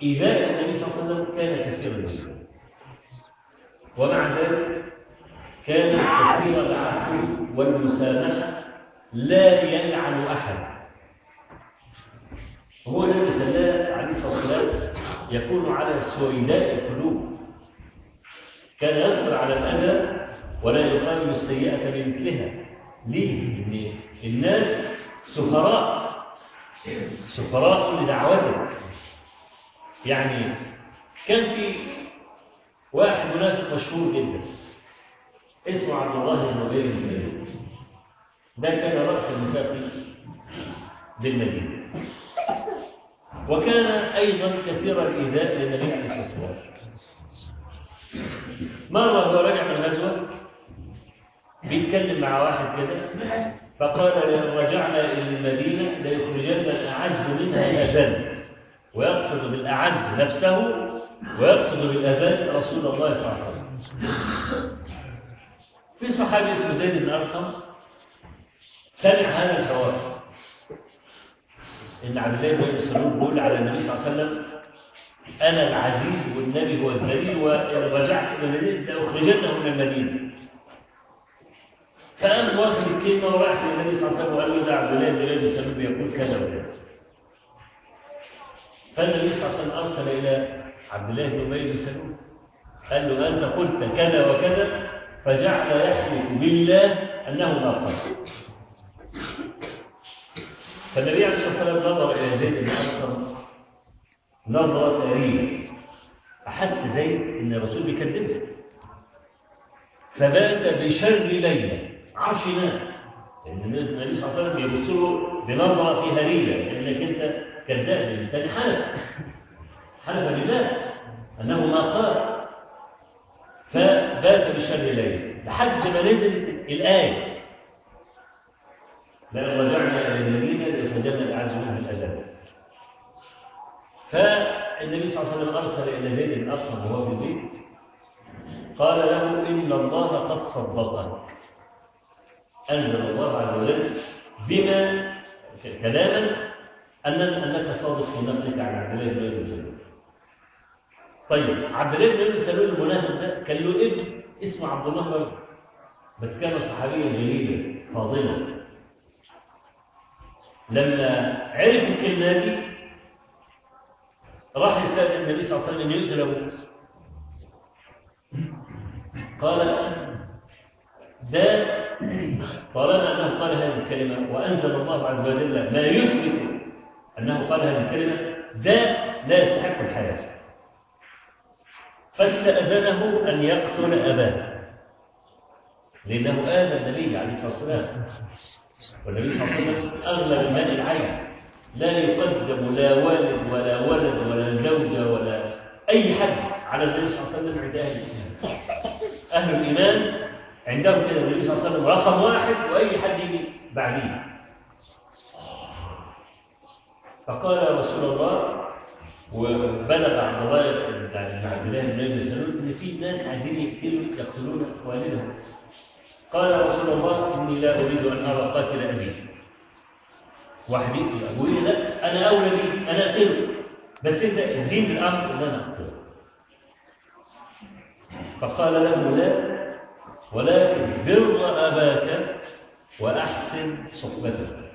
إيذاء 0.03 0.49
النبي 0.49 0.77
صلى 0.77 0.87
الله 0.87 1.15
عليه 1.15 1.23
وسلم 1.23 1.37
كان 1.37 1.73
كثيرا 1.73 1.97
جدا 1.97 2.47
ومع 3.97 4.39
ذلك 4.39 4.83
كان 5.67 5.95
كثير 5.95 6.65
العفو 6.65 7.15
والمسامحة 7.55 8.63
لا 9.13 9.61
يلعن 9.61 10.27
أحد. 10.27 10.77
هو 12.87 13.03
الذي 13.03 13.39
خلاه 13.39 13.95
عليه 13.95 14.11
الصلاة 14.11 14.31
والسلام 14.31 14.93
يكون 15.31 15.71
على 15.71 16.01
سويداء 16.01 16.75
القلوب. 16.75 17.37
كان 18.79 19.11
يصبر 19.11 19.37
على 19.37 19.53
الأذى 19.53 20.27
ولا 20.63 20.85
يقابل 20.85 21.29
السيئة 21.29 21.89
بمثلها. 21.91 22.65
ليه؟ 23.07 23.65
لأن 23.65 23.93
الناس 24.23 24.87
سفراء. 25.25 26.07
سفراء 27.29 28.03
لدعوته 28.03 28.67
يعني 30.07 30.55
كان 31.27 31.49
في 31.55 31.73
واحد 32.93 33.35
منافق 33.37 33.73
مشهور 33.75 34.13
جدا 34.13 34.41
اسمه 35.69 35.95
عبد 35.95 36.15
الله 36.15 36.51
بن 36.51 36.99
سلول 36.99 37.47
ده 38.57 38.69
كان 38.69 38.97
رأس 39.07 39.33
المنافق 39.37 39.87
بالمدينة 41.19 41.77
وكان 43.49 43.85
أيضا 44.15 44.55
كثير 44.67 45.07
الإيذاء 45.07 45.55
للنبي 45.55 45.83
عليه 45.93 46.25
الصلاة 46.25 46.49
والسلام. 46.49 46.67
مرة 48.89 49.21
هو 49.23 49.35
راجع 49.41 49.63
من 49.67 49.83
غزوه 49.85 50.29
بيتكلم 51.63 52.21
مع 52.21 52.43
واحد 52.43 52.77
كده 52.77 52.95
فقال 53.79 54.31
لو 54.31 54.59
رجعنا 54.59 55.11
إلى 55.13 55.21
المدينة 55.37 55.89
ليخرجن 55.97 56.69
الأعز 56.69 57.31
منها 57.41 57.69
الاذل 57.71 58.26
ويقصد 58.97 59.51
بالأعز 59.51 60.19
نفسه 60.19 60.57
ويقصد 61.39 61.87
بالاذل 61.87 62.55
رسول 62.55 62.85
الله 62.85 63.13
صلى 63.13 63.25
الله 63.25 63.33
عليه 63.33 63.43
وسلم. 63.43 63.67
في 65.99 66.11
صحابي 66.11 66.51
اسمه 66.51 66.73
زيد 66.73 67.03
بن 67.03 67.09
أرقم 67.09 67.53
سمع 68.91 69.29
هذا 69.39 69.59
الحوار. 69.59 69.93
إن 72.03 72.17
عبد 72.17 72.43
الله 72.43 72.57
بن 72.57 72.77
مسعود 72.77 73.13
بيقول 73.13 73.39
على 73.39 73.55
النبي 73.59 73.83
صلى 73.83 73.95
الله 73.95 74.05
عليه 74.05 74.11
وسلم 74.11 74.45
أنا 75.41 75.67
العزيز 75.67 76.37
والنبي 76.37 76.83
هو 76.83 76.91
الذليل 76.91 77.37
وان 77.37 77.91
رجعت 77.91 78.39
إلى 78.39 78.45
المدينة 78.45 78.93
لاخرجنه 78.93 79.59
من 79.59 79.67
المدينة. 79.67 80.31
فقام 82.17 82.59
واخد 82.59 82.91
الكلمة 82.91 83.27
وراح 83.27 83.63
للنبي 83.63 83.95
صلى 83.97 84.09
الله 84.09 84.19
عليه 84.19 84.25
وسلم 84.25 84.37
وقال 84.37 84.49
له 84.59 84.65
ده 84.65 84.73
عبد 84.75 84.91
الله 84.95 85.35
بن 85.35 85.45
مسعود 85.45 85.77
بيقول 85.77 86.11
كذا 86.11 86.37
وكذا. 86.37 86.86
فالنبي 88.97 89.33
صلى 89.33 89.49
الله 89.49 89.59
عليه 89.59 89.59
وسلم 89.59 89.71
أرسل 89.71 90.09
إلى 90.09 90.63
عبد 90.91 91.09
الله 91.09 91.27
بن 91.27 91.53
أبي 91.53 91.71
بن 91.71 91.77
سلول. 91.77 92.15
قال 92.91 93.09
له 93.09 93.27
أنت 93.27 93.43
قلت 93.43 93.95
كذا 93.97 94.31
وكذا 94.31 94.89
فجعل 95.25 95.81
يحلف 95.81 96.31
بالله 96.39 96.93
أنه 97.27 97.59
ما 97.59 97.71
قال. 97.71 97.95
فالنبي 100.95 101.25
عليه 101.25 101.35
الصلاة 101.35 101.47
والسلام 101.47 101.77
نظر 101.77 102.11
إلى 102.11 102.37
زيد 102.37 102.53
بن 102.53 102.69
ارقم 102.69 103.35
نظره 104.47 104.99
تاريخ 104.99 105.71
أحس 106.47 106.87
زيد 106.87 107.21
إن 107.21 107.53
الرسول 107.53 107.83
بيكذبه. 107.83 108.41
فبات 110.13 110.81
بشر 110.81 111.09
ليلة. 111.09 111.89
عرش 112.15 112.47
لأن 112.47 113.63
النبي 113.63 114.15
صلى 114.15 114.31
الله 114.31 114.41
عليه 114.41 114.51
وسلم 114.51 114.65
يبص 114.65 114.89
له 114.89 115.41
بنظرة 115.47 116.01
فيها 116.01 116.27
ريبه 116.27 116.51
لانك 116.51 117.01
أنت 117.01 117.46
كذاب 117.67 118.19
انت 118.19 118.35
حلف 118.35 118.85
حلف 120.05 120.27
بالله 120.27 120.71
أنه 121.41 121.65
ما 121.65 121.93
قال. 121.93 122.37
فبات 123.67 124.55
بشر 124.55 124.75
ليله 124.75 125.43
لحد 125.45 125.87
ما 125.87 126.01
نزلت 126.01 126.49
الآية. 126.69 127.37
لأن 129.31 129.59
رجعنا 129.59 130.07
إلى 130.07 130.17
المدينة 130.17 130.65
لفجرنا 130.65 131.23
الأعز 131.23 131.51
منها 131.51 131.79
الأذى 131.79 132.23
فالنبي 134.11 135.09
صلى 135.09 135.23
الله 135.23 135.33
عليه 135.33 135.41
وسلم 135.41 135.57
أرسل 135.57 135.89
إلى 135.89 136.15
زيد 136.15 136.43
بن 136.43 136.51
أرقم 136.51 136.91
وهو 136.91 137.05
في 137.05 137.11
البيت. 137.11 137.51
قال 138.79 138.99
له 138.99 139.23
إن 139.49 139.71
الله 139.71 140.29
قد 140.29 140.43
صدقك. 140.43 141.21
أنزل 142.71 143.09
الله 143.09 143.37
عز 143.37 143.57
وجل 143.57 143.89
بما 144.49 145.13
كلاما 145.83 146.46
أن 147.07 147.21
أنك 147.21 147.75
صادق 147.75 148.05
في 148.05 148.25
نقلك 148.25 148.59
عن 148.59 148.75
عبد 148.75 148.99
الله 149.01 149.29
بن 149.29 149.45
سلول. 149.45 149.73
طيب 151.29 151.65
عبد 151.73 151.95
الله 152.01 152.29
بن 152.29 152.39
سلول 152.39 152.69
المنافق 152.69 153.11
ده 153.21 153.43
كان 153.43 153.57
له 153.57 153.87
ابن 153.87 154.21
اسمه 154.43 154.71
عبد 154.71 154.87
الله 154.87 155.17
بن 155.17 155.31
بس 156.21 156.41
كان 156.41 156.59
صحابيا 156.59 157.11
جليلا 157.11 157.79
فاضلا 157.93 158.57
لما 160.69 161.09
عرف 161.53 161.83
الكلمة 161.89 162.33
دي 162.33 162.57
راح 164.55 164.83
يستأذن 164.83 165.23
النبي 165.29 165.43
صلى 165.43 165.57
الله 165.59 165.67
عليه 165.67 165.77
وسلم 165.77 165.91
يقتل 165.91 166.21
أبوه. 166.21 166.51
قال 169.41 169.59
ده 171.31 171.65
طالما 172.73 173.11
أنه 173.15 173.39
قال 173.39 173.55
هذه 173.55 173.77
الكلمة 173.83 174.35
وأنزل 174.35 174.75
الله 174.75 175.07
عز 175.07 175.27
وجل 175.27 175.73
ما 175.73 175.81
يثبت 175.81 176.56
أنه 177.19 177.49
قال 177.49 177.61
هذه 177.61 177.81
الكلمة 177.81 178.15
ده 178.55 179.07
لا 179.27 179.41
يستحق 179.41 179.79
الحياة. 179.79 180.19
فاستأذنه 182.15 183.29
أن 183.29 183.43
يقتل 183.43 183.93
أباه. 183.93 184.57
لأنه 186.05 186.47
آذى 186.47 186.77
النبي 186.77 187.17
عليه 187.17 187.33
الصلاة 187.33 187.51
والسلام. 187.51 188.05
والنبي 189.05 189.33
صلى 189.33 189.43
الله 189.43 189.55
عليه 189.55 189.79
وسلم 189.79 190.03
أغلب 190.03 190.47
المال 190.47 190.79
العين. 190.79 191.09
لا 191.75 191.91
يقدم 191.91 192.75
لا 192.75 192.93
والد 192.93 193.53
ولا 193.53 193.79
ولد 193.91 194.27
ولا 194.27 194.53
زوجة 194.53 195.11
ولا 195.11 195.53
أي 195.89 196.13
حد 196.13 196.37
على 196.69 196.83
النبي 196.83 197.09
صلى 197.09 197.27
الله 197.27 197.37
عليه 197.37 197.49
وسلم 197.49 197.63
عند 197.63 197.75
أهل 197.75 197.91
الإيمان. 197.91 198.35
أهل 199.33 199.55
الإيمان 199.55 200.27
عندهم 200.67 201.09
كده. 201.09 201.21
النبي 201.21 201.43
صلى 201.43 201.57
الله 201.57 201.65
عليه 201.65 201.75
وسلم 201.75 201.87
رقم 201.87 202.21
واحد 202.21 202.55
وأي 202.73 202.97
حد 202.97 203.19
يجي 203.19 203.49
بعديه. 203.73 204.36
فقال 207.27 207.77
رسول 207.77 208.03
الله 208.03 208.63
وبلغ 209.33 210.19
عبد 210.19 210.41
الله 210.45 210.61
بن 210.71 211.47
عبد 211.47 211.65
الله 211.65 211.81
بن 211.81 211.99
ابي 212.11 212.23
سلول 212.23 212.57
إن 212.59 212.73
في 212.79 212.97
ناس 212.97 213.27
عايزين 213.27 213.59
يقتلوا 213.59 214.15
يقتلون 214.17 214.81
والدهم. 214.85 215.33
قال 216.33 216.69
رسول 216.69 216.89
الله 216.89 217.35
إني 217.35 217.59
لا 217.59 217.79
أريد 217.79 218.05
أن 218.05 218.25
أرى 218.25 218.51
قاتل 218.53 218.83
أبي. 218.83 219.11
واحد 220.69 220.95
يقتل 220.95 221.27
أبوي. 221.35 221.59
لا 221.59 222.11
أنا 222.11 222.29
أولى 222.29 222.49
بيه 222.49 222.91
أنا 222.91 223.09
أقتله. 223.09 223.47
بس 224.03 224.23
إنت 224.23 224.37
اديني 224.39 224.91
الامر 224.91 225.31
ان 225.31 225.43
أنا 225.43 225.59
أقتله. 225.67 225.93
فقال 228.41 228.73
له 228.73 229.15
لا 229.17 229.57
ولكن 230.33 231.03
بر 231.05 231.67
أباك 231.67 232.35
وأحسن 232.99 233.77
صحبته 233.93 234.67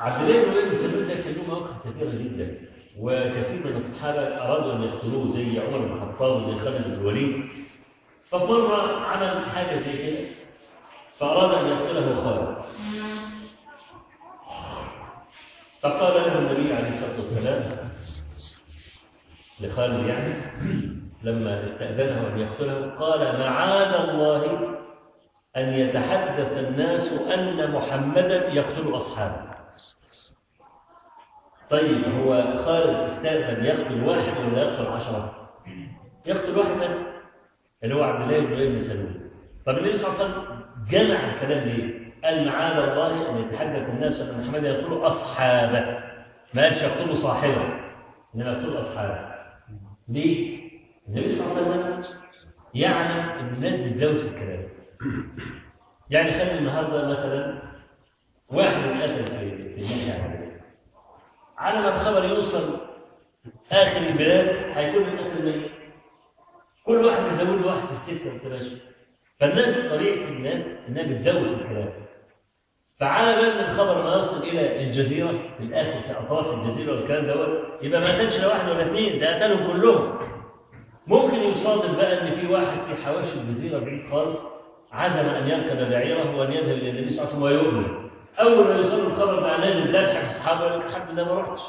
عبد 0.00 0.30
الله 0.30 0.44
بن 0.44 0.66
ابي 0.66 0.74
سلول 0.74 1.08
ده 1.08 1.14
كان 1.14 1.32
له 1.34 1.42
مواقف 1.48 1.88
كثيرة 1.88 2.10
جدا 2.10 2.58
وكثير 3.00 3.66
من 3.66 3.76
الصحابة 3.76 4.20
أرادوا 4.20 4.72
أن 4.72 4.82
يقتلوه 4.82 5.32
زي 5.32 5.60
عمر 5.60 5.78
بن 5.78 5.92
الخطاب 5.92 6.42
وزي 6.42 6.58
خالد 6.58 6.84
بن 6.86 6.92
الوليد. 6.92 7.44
فمره 8.30 9.00
عمل 9.00 9.44
حاجة 9.54 9.76
زي 9.78 9.92
كده 9.92 10.26
فأراد 11.18 11.64
أن 11.64 11.66
يقتله 11.66 12.14
خالد. 12.24 12.56
فقال 15.82 16.14
له 16.14 16.38
النبي 16.38 16.74
عليه 16.74 16.88
الصلاة 16.88 17.16
والسلام 17.16 17.88
لخالد 19.60 20.06
يعني 20.06 20.34
لما 21.22 21.64
استأذنه 21.64 22.28
أن 22.28 22.38
يقتله 22.38 22.90
قال 22.90 23.38
معاذ 23.38 24.08
الله 24.08 24.74
أن 25.56 25.72
يتحدث 25.72 26.52
الناس 26.52 27.12
أن 27.12 27.70
محمدا 27.70 28.48
يقتل 28.48 28.96
أصحابه. 28.96 29.53
طيب 31.70 32.04
هو 32.04 32.42
خالد 32.64 32.96
استاذن 32.96 33.64
يقتل 33.64 34.04
واحد 34.04 34.38
ولا 34.38 34.62
يقتل 34.62 34.86
عشرة؟ 34.86 35.50
يقتل 36.26 36.58
واحد 36.58 36.80
بس 36.80 37.06
اللي 37.84 37.94
هو 37.94 38.02
عبد 38.02 38.32
الله 38.32 38.46
بن 38.46 38.52
أبي 38.52 38.80
سلول 38.80 39.14
طب 39.66 39.78
النبي 39.78 39.96
صلى 39.96 40.12
الله 40.12 40.24
عليه 40.24 40.44
وسلم 40.44 40.60
جمع 40.90 41.34
الكلام 41.34 41.68
ليه؟ 41.68 42.04
قال 42.24 42.46
معاذ 42.46 42.88
الله 42.88 43.30
أن 43.30 43.36
يتحدث 43.38 43.88
الناس 43.88 44.20
أن 44.20 44.40
محمدا 44.40 44.68
يقتل 44.68 45.06
أصحابه 45.06 45.98
ما 46.54 46.62
قالش 46.62 46.82
يقتل 46.82 47.16
صاحبه 47.16 47.80
إنما 48.34 48.50
يقتل 48.52 48.80
أصحابه 48.80 49.34
ليه؟ 50.08 50.60
النبي 51.08 51.32
صلى 51.32 51.62
الله 51.62 51.74
عليه 51.74 51.98
وسلم 51.98 52.14
يعلم 52.74 53.28
ان 53.28 53.54
الناس 53.54 53.80
بتزود 53.80 54.16
في 54.16 54.28
الكلام 54.28 54.64
يعني 56.10 56.32
خلي 56.32 56.58
النهارده 56.58 57.08
مثلا 57.08 57.58
واحد 58.48 58.82
في 58.82 59.34
في 59.74 59.80
المشهد 59.80 60.33
على 61.58 61.80
ما 61.80 61.96
الخبر 61.96 62.24
يوصل 62.24 62.76
آخر 63.72 63.96
البلاد 64.00 64.48
هيكون 64.74 65.02
القتل 65.02 65.44
ميت 65.44 65.70
كل 66.86 67.04
واحد 67.04 67.26
يزود 67.26 67.60
له 67.60 67.66
واحد 67.66 67.86
في 67.86 67.92
الستة 67.92 68.32
والثلاثه 68.32 68.76
فالناس 69.40 69.88
طبيعه 69.92 70.28
الناس 70.28 70.66
إنها 70.88 71.02
بتزود 71.02 71.48
الكلام. 71.48 71.88
فعلى 73.00 73.36
بال 73.36 73.54
ما 73.54 73.70
الخبر 73.70 74.02
ما 74.04 74.16
يصل 74.16 74.42
إلى 74.48 74.84
الجزيرة 74.84 75.28
في 75.58 75.62
الآخر 75.64 76.00
في 76.00 76.18
أطراف 76.18 76.46
الجزيرة 76.54 76.92
والكلام 76.92 77.26
دوت 77.26 77.48
يبقى 77.82 78.00
ما 78.00 78.06
قتلش 78.06 78.40
لا 78.40 78.48
واحد 78.48 78.70
ولا 78.70 78.82
اثنين 78.86 79.18
ده 79.20 79.34
قتلهم 79.34 79.72
كلهم. 79.72 80.18
ممكن 81.06 81.34
يصادف 81.36 81.96
بقى 81.96 82.22
إن 82.22 82.34
في 82.34 82.46
واحد 82.46 82.78
في 82.82 83.02
حواشي 83.04 83.34
الجزيرة 83.40 83.78
بعيد 83.78 84.10
خالص 84.10 84.40
عزم 84.92 85.28
أن 85.28 85.48
يركب 85.48 85.90
بعيره 85.90 86.36
وأن 86.36 86.52
يذهب 86.52 86.68
إلى 86.78 86.90
النبي 86.90 87.10
صلى 87.10 87.28
الله 87.38 87.48
عليه 87.48 87.58
وسلم 87.58 87.74
ويؤمن. 87.76 88.03
أول 88.40 88.64
ما 88.68 88.74
يوصل 88.74 89.06
الخبر 89.06 89.40
بقى 89.40 89.60
نازل 89.60 89.88
ذبح 89.96 90.18
في 90.18 90.24
الصحابة 90.24 90.74
الحمد 90.76 91.10
لله 91.10 91.24
ما 91.34 91.40
رحتش. 91.40 91.62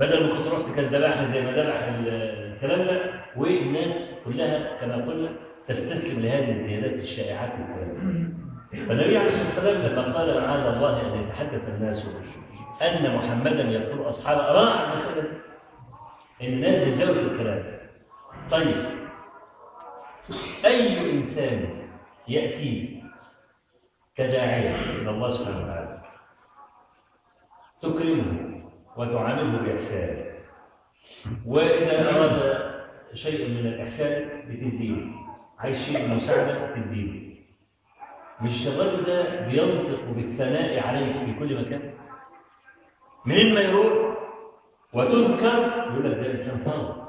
بدل 0.00 0.26
ما 0.26 0.34
كنت 0.38 0.46
رحت 0.48 0.76
كان 0.76 0.84
ذبحني 0.84 1.32
زي 1.32 1.40
ما 1.40 1.50
ذبح 1.52 1.82
الكلام 1.82 2.86
ده 2.86 3.00
والناس 3.36 4.14
كلها 4.24 4.76
كما 4.80 4.94
قلنا 4.94 5.28
تستسلم 5.68 6.20
لهذه 6.20 6.52
الزيادات 6.52 6.92
الشائعات 6.92 7.52
والكلام 7.52 8.36
فالنبي 8.88 9.18
عليه 9.18 9.30
الصلاة 9.32 9.44
والسلام 9.44 9.82
لما 9.92 10.02
قال 10.18 10.40
معاذ 10.40 10.74
الله 10.74 11.00
أن 11.14 11.20
يتحدث 11.22 11.68
الناس 11.68 12.10
أن 12.82 13.16
محمدا 13.16 13.62
يقتل 13.62 14.08
أصحابه 14.08 14.52
راى 14.52 14.88
المساله 14.88 15.24
الناس 16.42 16.78
بتزود 16.80 17.16
الكلام 17.16 17.64
طيب 18.50 18.84
أي 20.64 21.10
إنسان 21.12 21.68
يأتي 22.28 22.95
كداعيه 24.16 24.74
إلى 25.02 25.10
الله 25.10 25.30
سبحانه 25.30 25.58
وتعالى. 25.64 26.02
تكرمه 27.82 28.60
وتعامله 28.96 29.58
بإحسان. 29.58 30.24
وإذا 31.46 32.10
أراد 32.10 32.66
شيء 33.14 33.48
من 33.48 33.66
الإحسان 33.66 34.28
بتديه 34.48 34.96
عايز 35.58 35.78
شيء 35.78 36.04
من 36.06 36.10
المساعده 36.12 36.74
تديه 36.74 37.26
مش 38.42 38.68
الراجل 38.68 39.04
ده 39.04 39.46
بينطق 39.46 40.04
بالثناء 40.04 40.86
عليك 40.88 41.16
في 41.24 41.32
كل 41.38 41.60
مكان. 41.60 41.92
منين 43.26 43.54
ما 43.54 43.60
يروح 43.60 44.16
وتذكر 44.92 45.58
يقول 45.92 46.12
لك 46.12 46.18
ده 46.18 46.32
إنسان 46.32 46.58
فاضل 46.58 47.02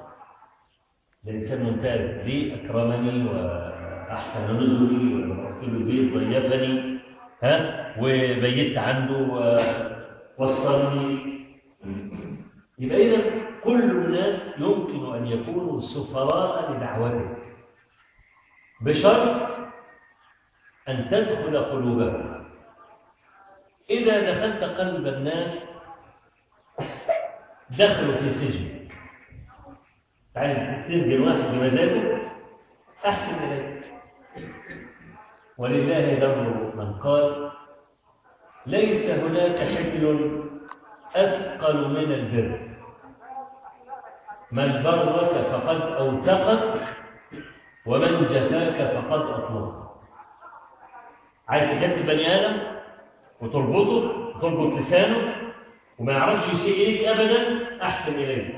ده 1.23 1.31
إنسان 1.31 1.63
ممتاز. 1.63 2.25
ليه؟ 2.25 2.55
أكرمني 2.55 3.29
وأحسن 3.29 4.57
نزلي 4.57 5.25
له 5.25 5.63
البيت 5.63 6.13
ضيفني. 6.13 6.96
ها؟ 7.43 7.93
وبيت 7.99 8.77
عنده 8.77 9.17
ووصلني 10.37 11.37
يبقى 12.79 12.97
اذا 12.97 13.21
كل 13.63 13.91
الناس 13.91 14.59
يمكن 14.59 15.15
أن 15.15 15.27
يكونوا 15.27 15.81
سفراء 15.81 16.71
لدعوتك. 16.71 17.37
بشرط 18.81 19.47
أن 20.89 21.07
تدخل 21.11 21.57
قلوبهم. 21.57 22.45
إذا 23.89 24.31
دخلت 24.31 24.63
قلب 24.63 25.07
الناس 25.07 25.81
دخلوا 27.69 28.15
في 28.15 28.29
سجن 28.29 28.87
تعال 30.35 30.85
تسجن 30.89 31.21
واحد 31.21 31.51
بمزاجه 31.53 32.21
أحسن 33.05 33.43
إليك. 33.43 33.83
ولله 35.57 36.15
در 36.15 36.35
من 36.75 36.93
قال 36.93 37.51
ليس 38.65 39.19
هناك 39.23 39.57
حمل 39.57 40.43
أثقل 41.15 41.89
من 41.89 42.13
البر. 42.13 42.59
من 44.51 44.83
برك 44.83 45.33
فقد 45.51 45.81
أوثقك 45.81 46.83
ومن 47.85 48.17
جفاك 48.17 48.91
فقد 48.95 49.21
أطلقك. 49.21 49.87
عايز 51.47 51.71
تكتب 51.71 52.05
بني 52.05 52.35
آدم؟ 52.35 52.57
وتربطه؟ 53.41 54.27
وتربط 54.35 54.77
لسانه؟ 54.77 55.33
وما 55.99 56.13
يعرفش 56.13 56.53
يسيء 56.53 56.87
إليك 56.87 57.07
ابدا؟ 57.07 57.67
أحسن 57.83 58.23
اليك 58.23 58.55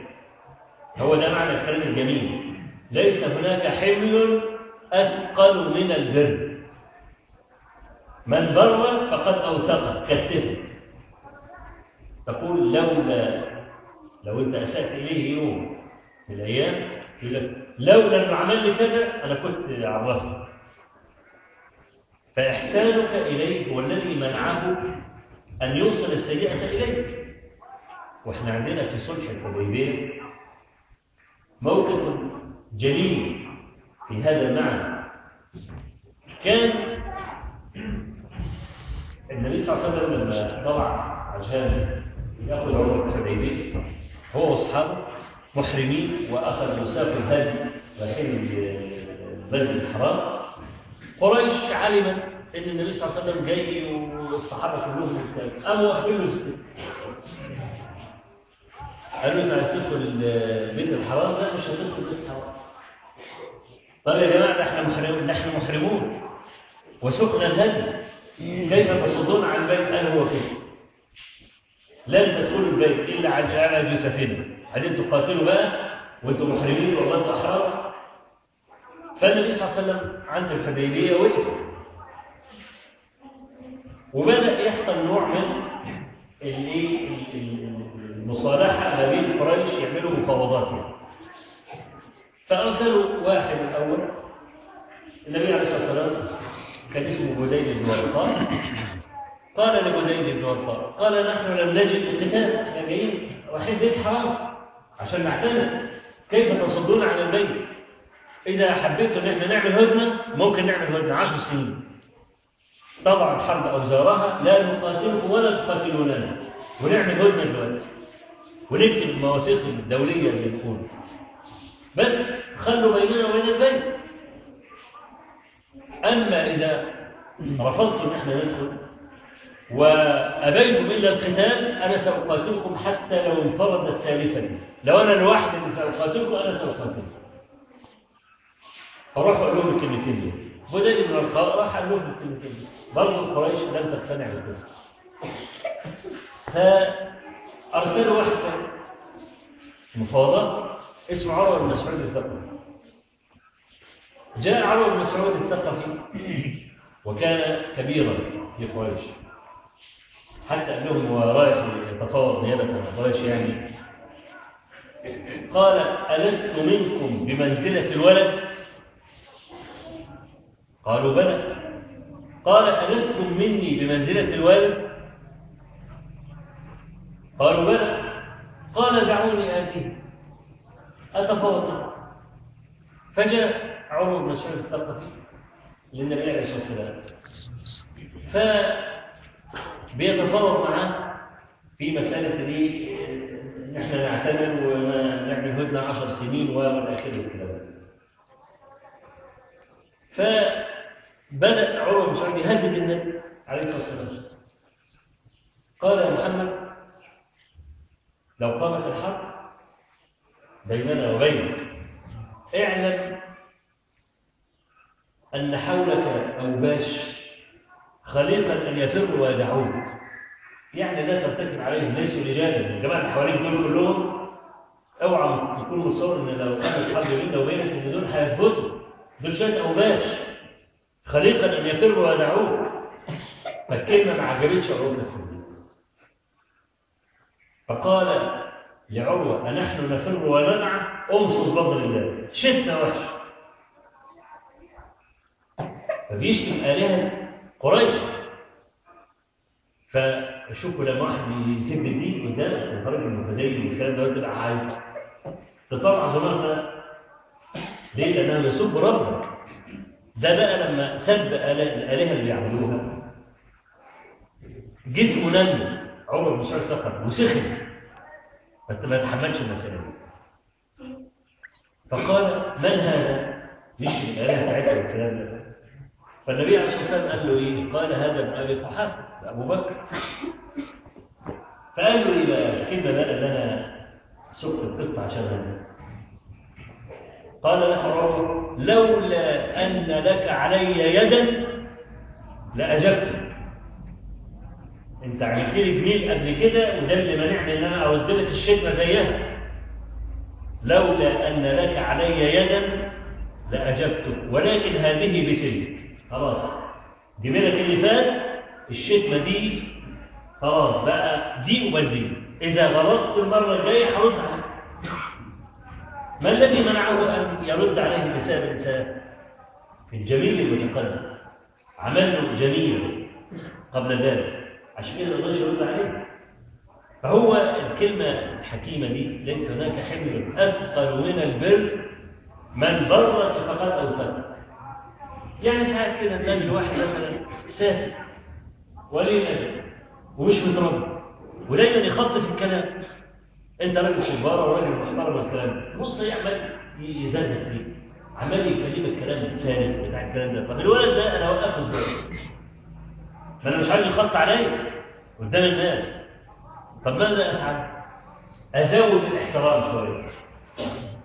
هو 0.97 1.15
ده 1.15 1.33
معنى 1.33 1.51
الكلام 1.51 1.81
الجميل. 1.81 2.55
ليس 2.91 3.38
هناك 3.38 3.67
حمل 3.67 4.41
أثقل 4.93 5.73
من 5.73 5.91
البر. 5.91 6.48
من 8.29 8.53
بر 8.53 9.09
فقد 9.11 9.33
اوثقك 9.33 10.05
كتفه. 10.07 10.57
تقول 12.27 12.73
لولا 12.73 13.49
لو 14.23 14.39
أنت 14.39 14.55
أسأت 14.55 14.91
إليه 14.91 15.37
يوم 15.37 15.77
من 16.29 16.35
الأيام 16.35 16.75
يقول 17.21 17.33
لك 17.33 17.67
لولا 17.79 18.25
انه 18.25 18.35
عمل 18.35 18.67
لي 18.67 18.75
كذا 18.75 19.25
أنا 19.25 19.35
كنت 19.35 19.85
عرفت 19.85 20.49
فإحسانك 22.35 23.09
إليه 23.09 23.73
هو 23.73 23.79
الذي 23.79 24.15
منعه 24.15 24.77
أن 25.61 25.77
يوصل 25.77 26.13
السيئة 26.13 26.69
إليك. 26.69 27.19
وإحنا 28.25 28.53
عندنا 28.53 28.91
في 28.91 28.97
صلح 28.97 29.29
الحديبية 29.29 30.21
موقف 31.61 32.19
جليل 32.73 33.47
في 34.07 34.23
هذا 34.23 34.49
المعنى. 34.49 34.99
كان 36.43 36.98
النبي 39.31 39.63
صلى 39.63 39.75
الله 39.75 39.85
عليه 39.85 39.97
وسلم 39.97 40.13
لما 40.21 40.61
طلع 40.65 40.87
عشان 41.39 41.89
يأخذ 42.47 42.75
عمر 42.75 43.05
الحديبيه 43.09 43.75
هو 44.35 44.51
وأصحابه 44.51 44.97
محرمين 45.55 46.11
واخذوا 46.31 46.85
ساق 46.87 47.07
الهادي 47.07 47.59
رايحين 48.01 48.25
المسجد 48.25 49.81
الحرام. 49.81 50.39
قريش 51.21 51.71
علمت 51.71 52.23
إن 52.57 52.63
النبي 52.63 52.93
صلى 52.93 53.09
الله 53.09 53.21
عليه 53.21 53.31
وسلم 53.31 53.45
جاي 53.45 53.93
والصحابة 54.33 54.81
كلهم 54.83 55.23
قاموا 55.65 55.87
واقفين 55.87 56.17
في 56.17 56.23
السكه 56.23 56.57
قالوا 59.23 59.43
انت 59.43 59.53
عايز 59.53 59.71
تدخل 59.73 60.17
بيت 60.75 60.89
الحرام 60.93 61.31
لا 61.31 61.53
مش 61.53 61.63
هتدخل 61.63 62.03
بيت 62.03 62.19
الحرام. 62.25 62.53
طب 64.05 64.15
يا 64.15 64.37
جماعة 64.37 64.61
إحنا 64.61 64.87
محرمون 64.87 65.27
ده 65.27 65.33
إحنا 65.33 65.57
محرمون. 65.57 66.21
وسخن 67.01 67.41
الهدي 67.45 67.83
كيف 68.39 69.04
تصدون 69.04 69.45
عن 69.45 69.56
البيت 69.63 69.88
أنا 69.88 70.10
كده 70.30 70.60
لن 72.08 72.25
تدخلوا 72.38 72.69
البيت 72.69 73.10
إلا 73.10 73.30
على 73.30 73.60
على 73.60 73.93
جثثنا 73.95 74.45
عايزين 74.73 74.97
تقاتلوا 75.10 75.45
بقى؟ 75.45 75.89
وأنتم 76.23 76.56
محرمين 76.56 76.95
والله 76.95 77.17
أنتم 77.17 77.30
أحرار؟ 77.30 77.93
فالنبي 79.21 79.54
صلى 79.54 79.67
الله 79.67 79.93
عليه 79.93 80.02
وسلم 80.04 80.23
عند 80.28 80.52
الحديبية 80.52 81.15
وقف. 81.15 81.47
وبدأ 84.13 84.62
يحصل 84.62 85.06
نوع 85.06 85.28
من 85.28 85.62
الايه 86.41 87.08
المصالحة 87.34 88.95
ما 88.97 89.10
بين 89.12 89.39
قريش 89.39 89.73
يعملوا 89.73 90.12
مفاوضات 90.12 90.67
يعني. 90.71 90.93
فأرسلوا 92.47 93.04
واحد 93.28 93.58
الأول 93.60 94.10
النبي 95.28 95.54
عليه 95.54 95.62
الصلاة 95.63 95.80
والسلام 95.80 96.28
كان 96.93 97.06
اسمه 97.06 97.45
بديل 97.45 97.86
ورقاء 97.89 98.47
قال 99.58 99.86
لبديل 99.86 100.45
ورقاء 100.45 100.95
قال 100.99 101.28
نحن 101.28 101.52
لم 101.52 101.78
نجد 101.78 102.06
القتال 102.06 102.56
إحنا 102.56 102.86
جايين 102.88 103.32
رايحين 103.52 103.78
بيت 103.78 103.97
حرام 103.97 104.38
عشان 104.99 105.23
نعتمد 105.23 105.89
كيف 106.30 106.63
تصدون 106.63 107.04
عن 107.04 107.19
البيت؟ 107.19 107.56
إذا 108.47 108.73
حبيتوا 108.73 109.21
إن 109.21 109.30
إحنا 109.30 109.47
نعمل 109.47 109.71
هدنة 109.80 110.13
ممكن 110.36 110.65
نعمل 110.65 110.95
هدنة 110.95 111.15
عشر 111.15 111.38
سنين. 111.38 111.82
طبعا 113.06 113.36
الحرب 113.36 113.67
أوزارها 113.67 114.43
لا 114.43 114.73
نقاتلكم 114.73 115.32
ولا 115.32 115.65
تقاتلوننا. 115.65 116.38
ونعمل 116.84 117.21
هدنة 117.21 117.43
دلوقتي. 117.43 117.86
ونكتب 118.71 119.10
المواثيق 119.10 119.65
الدولية 119.65 120.30
اللي 120.30 120.58
تكون. 120.58 120.88
بس 121.95 122.32
خلوا 122.58 122.99
بيننا 122.99 123.28
وبين 123.28 123.49
البيت. 123.49 123.84
أما 126.05 126.51
إذا 126.51 126.85
رفضتم 127.59 128.12
إحنا 128.12 128.35
ندخل 128.35 128.71
وأبيتم 129.75 130.85
إلا 130.85 131.09
القتال 131.09 131.65
أنا 131.81 131.97
سأقاتلكم 131.97 132.75
حتى 132.75 133.27
لو 133.27 133.41
انفردت 133.41 133.97
سالفتي 133.97 134.57
لو 134.83 134.97
أنا 135.01 135.13
لوحدي 135.13 135.57
اللي 135.57 135.71
سأقاتلكم 135.71 136.35
أنا 136.35 136.57
سأقاتلكم. 136.57 137.07
فروح 139.15 139.39
أقول 139.39 139.57
لهم 139.57 139.75
الكلمتين 139.75 140.21
دول. 140.21 140.81
بدل 140.81 141.17
الخاء 141.17 141.57
راح 141.57 141.77
قال 141.77 141.89
لهم 141.89 141.99
الكلمتين 141.99 142.51
دول. 142.51 142.67
برضه 142.95 143.35
قريش 143.35 143.62
لم 143.62 143.93
تقتنع 143.93 144.27
بالقصة. 144.27 144.69
فأرسلوا 146.53 148.17
واحد 148.17 148.31
مفاوضات 149.95 150.79
اسمه 151.12 151.33
عروة 151.33 151.59
بن 151.59 151.65
مسعود 151.65 151.99
الثقفي 151.99 152.58
جاء 154.41 154.67
عروة 154.67 154.93
بن 154.93 154.99
مسعود 154.99 155.36
الثقفي 155.36 156.60
وكان 157.06 157.62
كبيرا 157.78 158.13
في 158.58 158.65
قريش. 158.65 159.02
حتى 160.49 160.78
أنه 160.78 161.10
هو 161.10 161.39
رايح 161.39 161.65
يتفاوض 161.91 162.43
نيابه 162.43 162.63
عن 162.63 162.84
قريش 162.97 163.15
يعني 163.15 163.69
قال 165.54 165.78
ألست 166.10 166.60
منكم 166.60 167.25
بمنزلة 167.25 167.93
الولد؟ 167.93 168.32
قالوا 170.86 171.13
بلى. 171.13 171.56
قال 172.45 172.63
ألستم 172.69 173.34
مني 173.34 173.80
بمنزلة 173.80 174.34
الولد؟ 174.34 174.89
قالوا 177.39 177.65
بلى. 177.65 178.04
قال 178.75 179.06
دعوني 179.06 179.63
آتيه 179.63 180.02
أتفاوض 181.15 181.93
فجاء 183.15 183.68
عمر 183.89 184.17
بن 184.17 184.34
مسعود 184.34 184.58
الثقفي 184.58 185.06
للنبي 185.93 186.21
عليه 186.21 186.56
الصلاة 186.56 186.95
والسلام. 186.95 187.02
فبيتفاوض 189.93 190.69
معه 190.69 191.19
في 191.78 191.97
مسألة 191.97 192.45
دي 192.45 192.89
نحن 193.73 193.97
نعتمد 193.97 194.65
ونعمل 194.65 195.62
هدنة 195.62 195.80
عشر 195.80 196.10
سنين 196.10 196.56
ومن 196.56 196.88
آخره 196.88 197.15
الكلام. 197.15 197.69
فبدأ 200.12 201.84
عمر 201.84 202.06
بن 202.06 202.13
مسعود 202.13 202.38
يهدد 202.38 202.73
النبي 202.73 203.21
عليه 203.47 203.63
الصلاة 203.63 204.10
والسلام. 204.10 204.39
قال 205.82 205.97
يا 205.99 206.12
محمد 206.12 206.69
لو 208.39 208.52
قامت 208.52 208.86
الحرب 208.86 209.34
بيننا 210.65 211.12
وبينك 211.12 211.58
اعلم 212.56 213.18
أن 215.35 215.57
حولك 215.57 216.35
أوباش 216.39 217.19
خليقا 218.03 218.69
أن 218.69 218.77
يفروا 218.79 219.27
ويدعوك. 219.27 219.73
يعني 220.73 221.07
لا 221.07 221.27
ترتكب 221.27 221.61
عليهم 221.61 221.95
ليسوا 221.95 222.23
رجالا 222.23 222.77
الجماعة 222.77 222.99
اللي 222.99 223.11
حواليك 223.11 223.41
دول 223.41 223.63
كلهم 223.63 224.27
أوعى 225.01 225.63
تكون 225.65 225.79
متصور 225.79 226.15
إن 226.15 226.35
لو 226.37 226.55
قامت 226.55 226.95
حرب 226.95 227.17
بيننا 227.19 227.37
وبينك 227.37 227.71
إن 227.71 227.91
دول 227.91 228.05
هيثبتوا 228.05 228.79
دول 229.21 229.37
شوية 229.37 229.61
اوباش 229.61 230.05
خليقا 231.05 231.59
أن 231.59 231.65
يفروا 231.65 232.09
ويدعوك. 232.09 232.69
فالكلمه 233.69 234.17
ما 234.17 234.23
عجبتش 234.23 234.71
عروه 234.71 234.91
الصديق 234.91 235.39
فقال 237.67 238.41
لعروة 238.89 239.49
أنحن 239.49 239.93
نفر 239.93 240.25
وننعى 240.29 240.81
أمصر 241.13 241.51
بفضل 241.51 241.83
الله. 241.83 242.27
شتنا 242.33 242.81
وحش. 242.83 243.18
فبيشتم 246.09 246.65
آلهة 246.65 247.11
قريش. 247.59 247.95
فشوفوا 249.89 250.85
لما 250.85 251.01
واحد 251.01 251.47
يسد 251.59 251.85
الدين 251.85 252.33
قدامك 252.35 252.81
وخرج 252.81 252.99
من 252.99 253.05
المفادين 253.13 253.67
والكلام 253.67 253.95
ده 253.95 254.13
تبقى 254.15 254.43
عايز. 254.43 254.73
تطلع 255.71 256.09
زمانها 256.09 256.83
ليه؟ 257.95 258.13
لأنها 258.21 258.47
يسب 258.47 258.77
ربك 258.77 259.25
ده 260.15 260.35
بقى 260.35 260.71
لما 260.71 260.97
سب 260.97 261.27
الآلهة 261.33 262.11
اللي 262.11 262.23
بيعبدوها 262.23 263.11
جسمه 264.87 265.31
نمو 265.43 265.77
عمر 266.09 266.35
بن 266.35 266.43
سعود 266.43 266.61
سقط 266.63 267.05
وسخن. 267.05 267.57
بس 268.69 268.85
ما 268.85 268.95
يتحملش 268.97 269.41
المسألة 269.41 269.75
دي. 269.75 269.91
فقال 271.91 272.53
من 272.59 272.79
هذا؟ 272.79 273.39
مش 273.79 274.09
الآلهة 274.09 274.43
بتاعتها 274.43 274.77
والكلام 274.77 275.17
ده. 275.19 275.38
فالنبي 276.29 276.57
عليه 276.57 276.67
الصلاة 276.67 276.79
والسلام 276.81 277.09
قال 277.09 277.27
له 277.27 277.37
إيه؟ 277.39 277.73
قال 277.73 277.93
هذا 277.93 278.19
ابن 278.19 278.33
أبي 278.33 278.53
قحافة 278.63 278.95
أبو 279.23 279.43
بكر. 279.43 279.71
فقال 281.77 281.93
له 282.01 282.13
إيه 282.21 282.27
بقى؟ 282.27 282.61
الكلمة 282.61 282.91
بقى 282.91 283.11
اللي 283.15 283.25
أنا 283.25 283.75
سقت 284.31 284.63
القصة 284.63 285.05
عشانها 285.05 285.65
قال 287.43 287.59
له 287.59 287.75
عمر 287.75 288.55
لولا 288.59 289.65
أن 289.67 289.85
لك 290.03 290.27
علي 290.29 290.95
يدا 290.95 291.45
لأجبتك 292.55 293.29
أنت 295.05 295.23
عملت 295.23 295.53
لي 295.53 295.79
جميل 295.81 296.11
قبل 296.11 296.39
كده 296.39 296.77
وده 296.83 296.93
اللي 296.93 297.15
منعني 297.17 297.57
إن 297.57 297.63
أنا 297.63 297.85
اود 297.85 298.11
لك 298.11 298.27
الشتمه 298.27 298.69
زيها. 298.69 299.19
لولا 300.63 301.27
أن 301.27 301.43
لك 301.45 301.77
علي 301.77 302.35
يدا 302.35 302.91
لاجبتك 303.51 304.17
ولكن 304.31 304.75
هذه 304.75 305.33
بتلك 305.33 305.78
خلاص. 306.11 306.59
جميلك 307.23 307.53
اللي 307.53 307.77
فات 307.87 308.21
الشتمه 308.69 309.17
دي 309.17 309.63
خلاص 310.41 310.85
بقى 310.85 311.43
دي 311.45 311.67
وبدي 311.69 312.11
إذا 312.41 312.67
غلطت 312.67 313.17
المرة 313.17 313.55
الجاية 313.59 313.85
هرد 313.97 314.13
عليك. 314.13 314.45
ما 316.21 316.29
الذي 316.31 316.69
منعه 316.69 317.15
أن 317.15 317.45
يرد 317.45 317.79
عليه 317.79 318.13
بسبب 318.15 318.49
إنسان؟ 318.49 319.01
الجميل 319.93 320.39
المتقدم 320.39 321.01
عمل 321.79 322.13
له 322.13 322.39
جميل 322.39 323.07
قبل 323.73 324.01
ذلك. 324.01 324.59
عشان 324.77 324.97
كده 324.97 325.17
ما 325.17 325.27
يرد 325.27 325.63
عليه. 325.63 326.05
فهو 327.03 327.35
الكلمة 327.35 328.05
الحكيمة 328.39 328.87
دي 328.87 329.07
ليس 329.07 329.51
هناك 329.51 329.83
حمل 329.85 330.33
أثقل 330.37 330.97
من 331.03 331.19
البر. 331.19 331.85
من 332.55 332.87
برك 332.89 333.33
فقد 333.33 333.71
أوثق 333.71 334.28
يعني 335.43 335.65
ساعات 335.65 336.02
كده 336.02 336.17
تلاقي 336.17 336.38
الواحد 336.38 336.71
مثلا 336.71 337.10
سافر 337.47 337.91
ولي 338.91 339.30
أجل 339.30 339.62
ومش 340.17 340.47
متربي. 340.47 340.86
ودايما 341.49 341.75
يخط 341.75 342.17
في 342.17 342.32
الكلام. 342.34 342.65
انت 343.62 343.78
راجل 343.78 344.04
كبار 344.04 344.49
وراجل 344.49 344.71
محترم 344.71 345.15
والكلام 345.15 345.80
بص 345.80 346.02
يعمل 346.02 346.49
يزلزل 346.80 347.52
فيه 347.52 347.80
عمال 348.17 348.47
يكلمك 348.47 348.99
كلام 348.99 349.25
الثاني 349.25 349.88
بتاع 349.88 350.08
الكلام 350.08 350.36
ده. 350.36 350.47
طب 350.47 350.60
الولد 350.60 350.89
ده 350.89 351.17
أنا 351.17 351.28
أوقفه 351.28 351.60
إزاي؟ 351.60 351.84
ما 353.43 353.49
أنا 353.49 353.58
مش 353.58 353.71
عايز 353.71 353.88
يخط 353.88 354.15
عليا. 354.15 354.71
قدام 355.19 355.43
الناس. 355.43 356.06
طب 356.86 356.97
ماذا 356.97 357.32
أفعل؟ 357.36 357.67
أزود 358.56 359.04
الاحترام 359.04 359.71
شوية. 359.71 360.10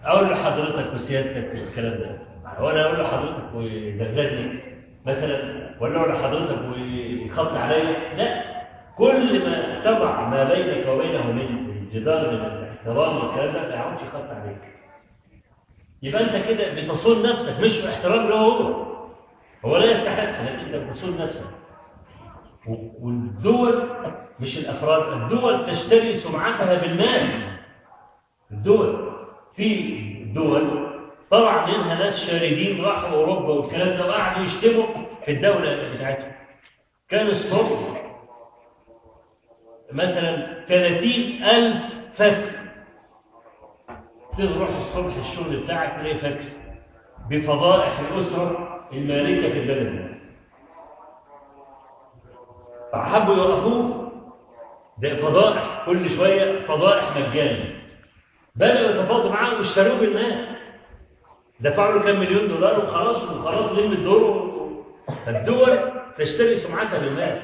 أقول 0.05 0.31
لحضرتك 0.31 0.95
وسيادتك 0.95 1.55
والكلام 1.55 1.93
ده. 1.93 2.19
وأنا 2.61 2.87
أقول 2.87 3.01
لحضرتك 3.01 3.55
وزلزلني 3.55 4.61
مثلا 5.07 5.39
ولا 5.81 6.03
ولا 6.03 6.19
حضرتك 6.19 6.59
ويخط 6.73 7.53
عليا 7.53 8.15
لا. 8.17 8.55
كل 8.99 9.45
ما 9.45 9.81
تضع 9.85 10.29
ما 10.29 10.45
بينك 10.45 10.87
وبينه 10.89 11.33
من 11.33 11.89
جدار 11.93 12.31
من 12.31 12.37
الاحترام 12.41 13.17
والكلام 13.17 13.55
ده 13.55 13.63
ما 13.69 13.75
يعودش 13.75 14.03
يخط 14.03 14.31
عليك. 14.31 14.59
يبقى 16.03 16.23
أنت 16.25 16.49
كده 16.49 16.75
بتصون 16.83 17.23
نفسك 17.27 17.65
مش 17.65 17.87
احترام 17.87 18.29
له 18.29 18.37
هو 18.37 18.85
هو. 19.65 19.77
لا 19.77 19.91
يستحق 19.91 20.43
لكن 20.43 20.75
أنت 20.75 20.75
بتصون 20.91 21.19
نفسك. 21.19 21.51
والدول 23.01 23.83
مش 24.41 24.59
الأفراد 24.59 25.23
الدول 25.23 25.67
تشتري 25.71 26.15
سمعتها 26.15 26.81
بالمال. 26.83 27.23
الدول 28.51 29.13
في 29.57 29.91
دول 30.35 30.84
طلع 31.31 31.67
منها 31.67 31.95
ناس 31.95 32.31
شاردين 32.31 32.85
راحوا 32.85 33.09
أوروبا 33.09 33.49
والكلام 33.49 33.89
ده 33.99 34.07
وقعدوا 34.07 34.45
يشتموا 34.45 34.87
في 35.25 35.31
الدولة 35.33 35.95
بتاعتهم. 35.95 36.33
كان 37.09 37.27
الصبح 37.27 38.05
مثلا 39.93 40.65
30000 40.69 41.95
فاكس. 42.15 42.75
تروح 44.39 44.69
الصبح 44.79 45.15
الشغل 45.17 45.57
بتاعك 45.57 46.01
تلاقي 46.01 46.19
فاكس 46.19 46.71
بفضائح 47.31 47.99
الأسرة 47.99 48.81
المالكة 48.93 49.53
في 49.53 49.59
البلد. 49.59 49.97
ده 49.97 50.15
فحبوا 52.93 53.35
يوقفوه. 53.35 54.05
ده 54.99 55.17
فضائح 55.17 55.83
كل 55.87 56.11
شوية 56.11 56.59
فضائح 56.59 57.17
مجانا 57.17 57.65
بدأوا 58.55 58.91
يتفاوضوا 58.91 59.31
معاه 59.31 59.57
واشتروه 59.57 59.99
بالمال. 59.99 60.54
دفعوا 61.61 61.99
له 61.99 62.05
كام 62.05 62.21
مليون 62.21 62.49
دولار 62.49 62.85
وخلاص 62.85 63.23
وخلاص 63.23 63.73
لم 63.73 63.93
الدور. 63.93 64.55
فالدول 65.27 65.79
تشتري 66.19 66.57
سمعتها 66.57 66.99
بالمال. 66.99 67.39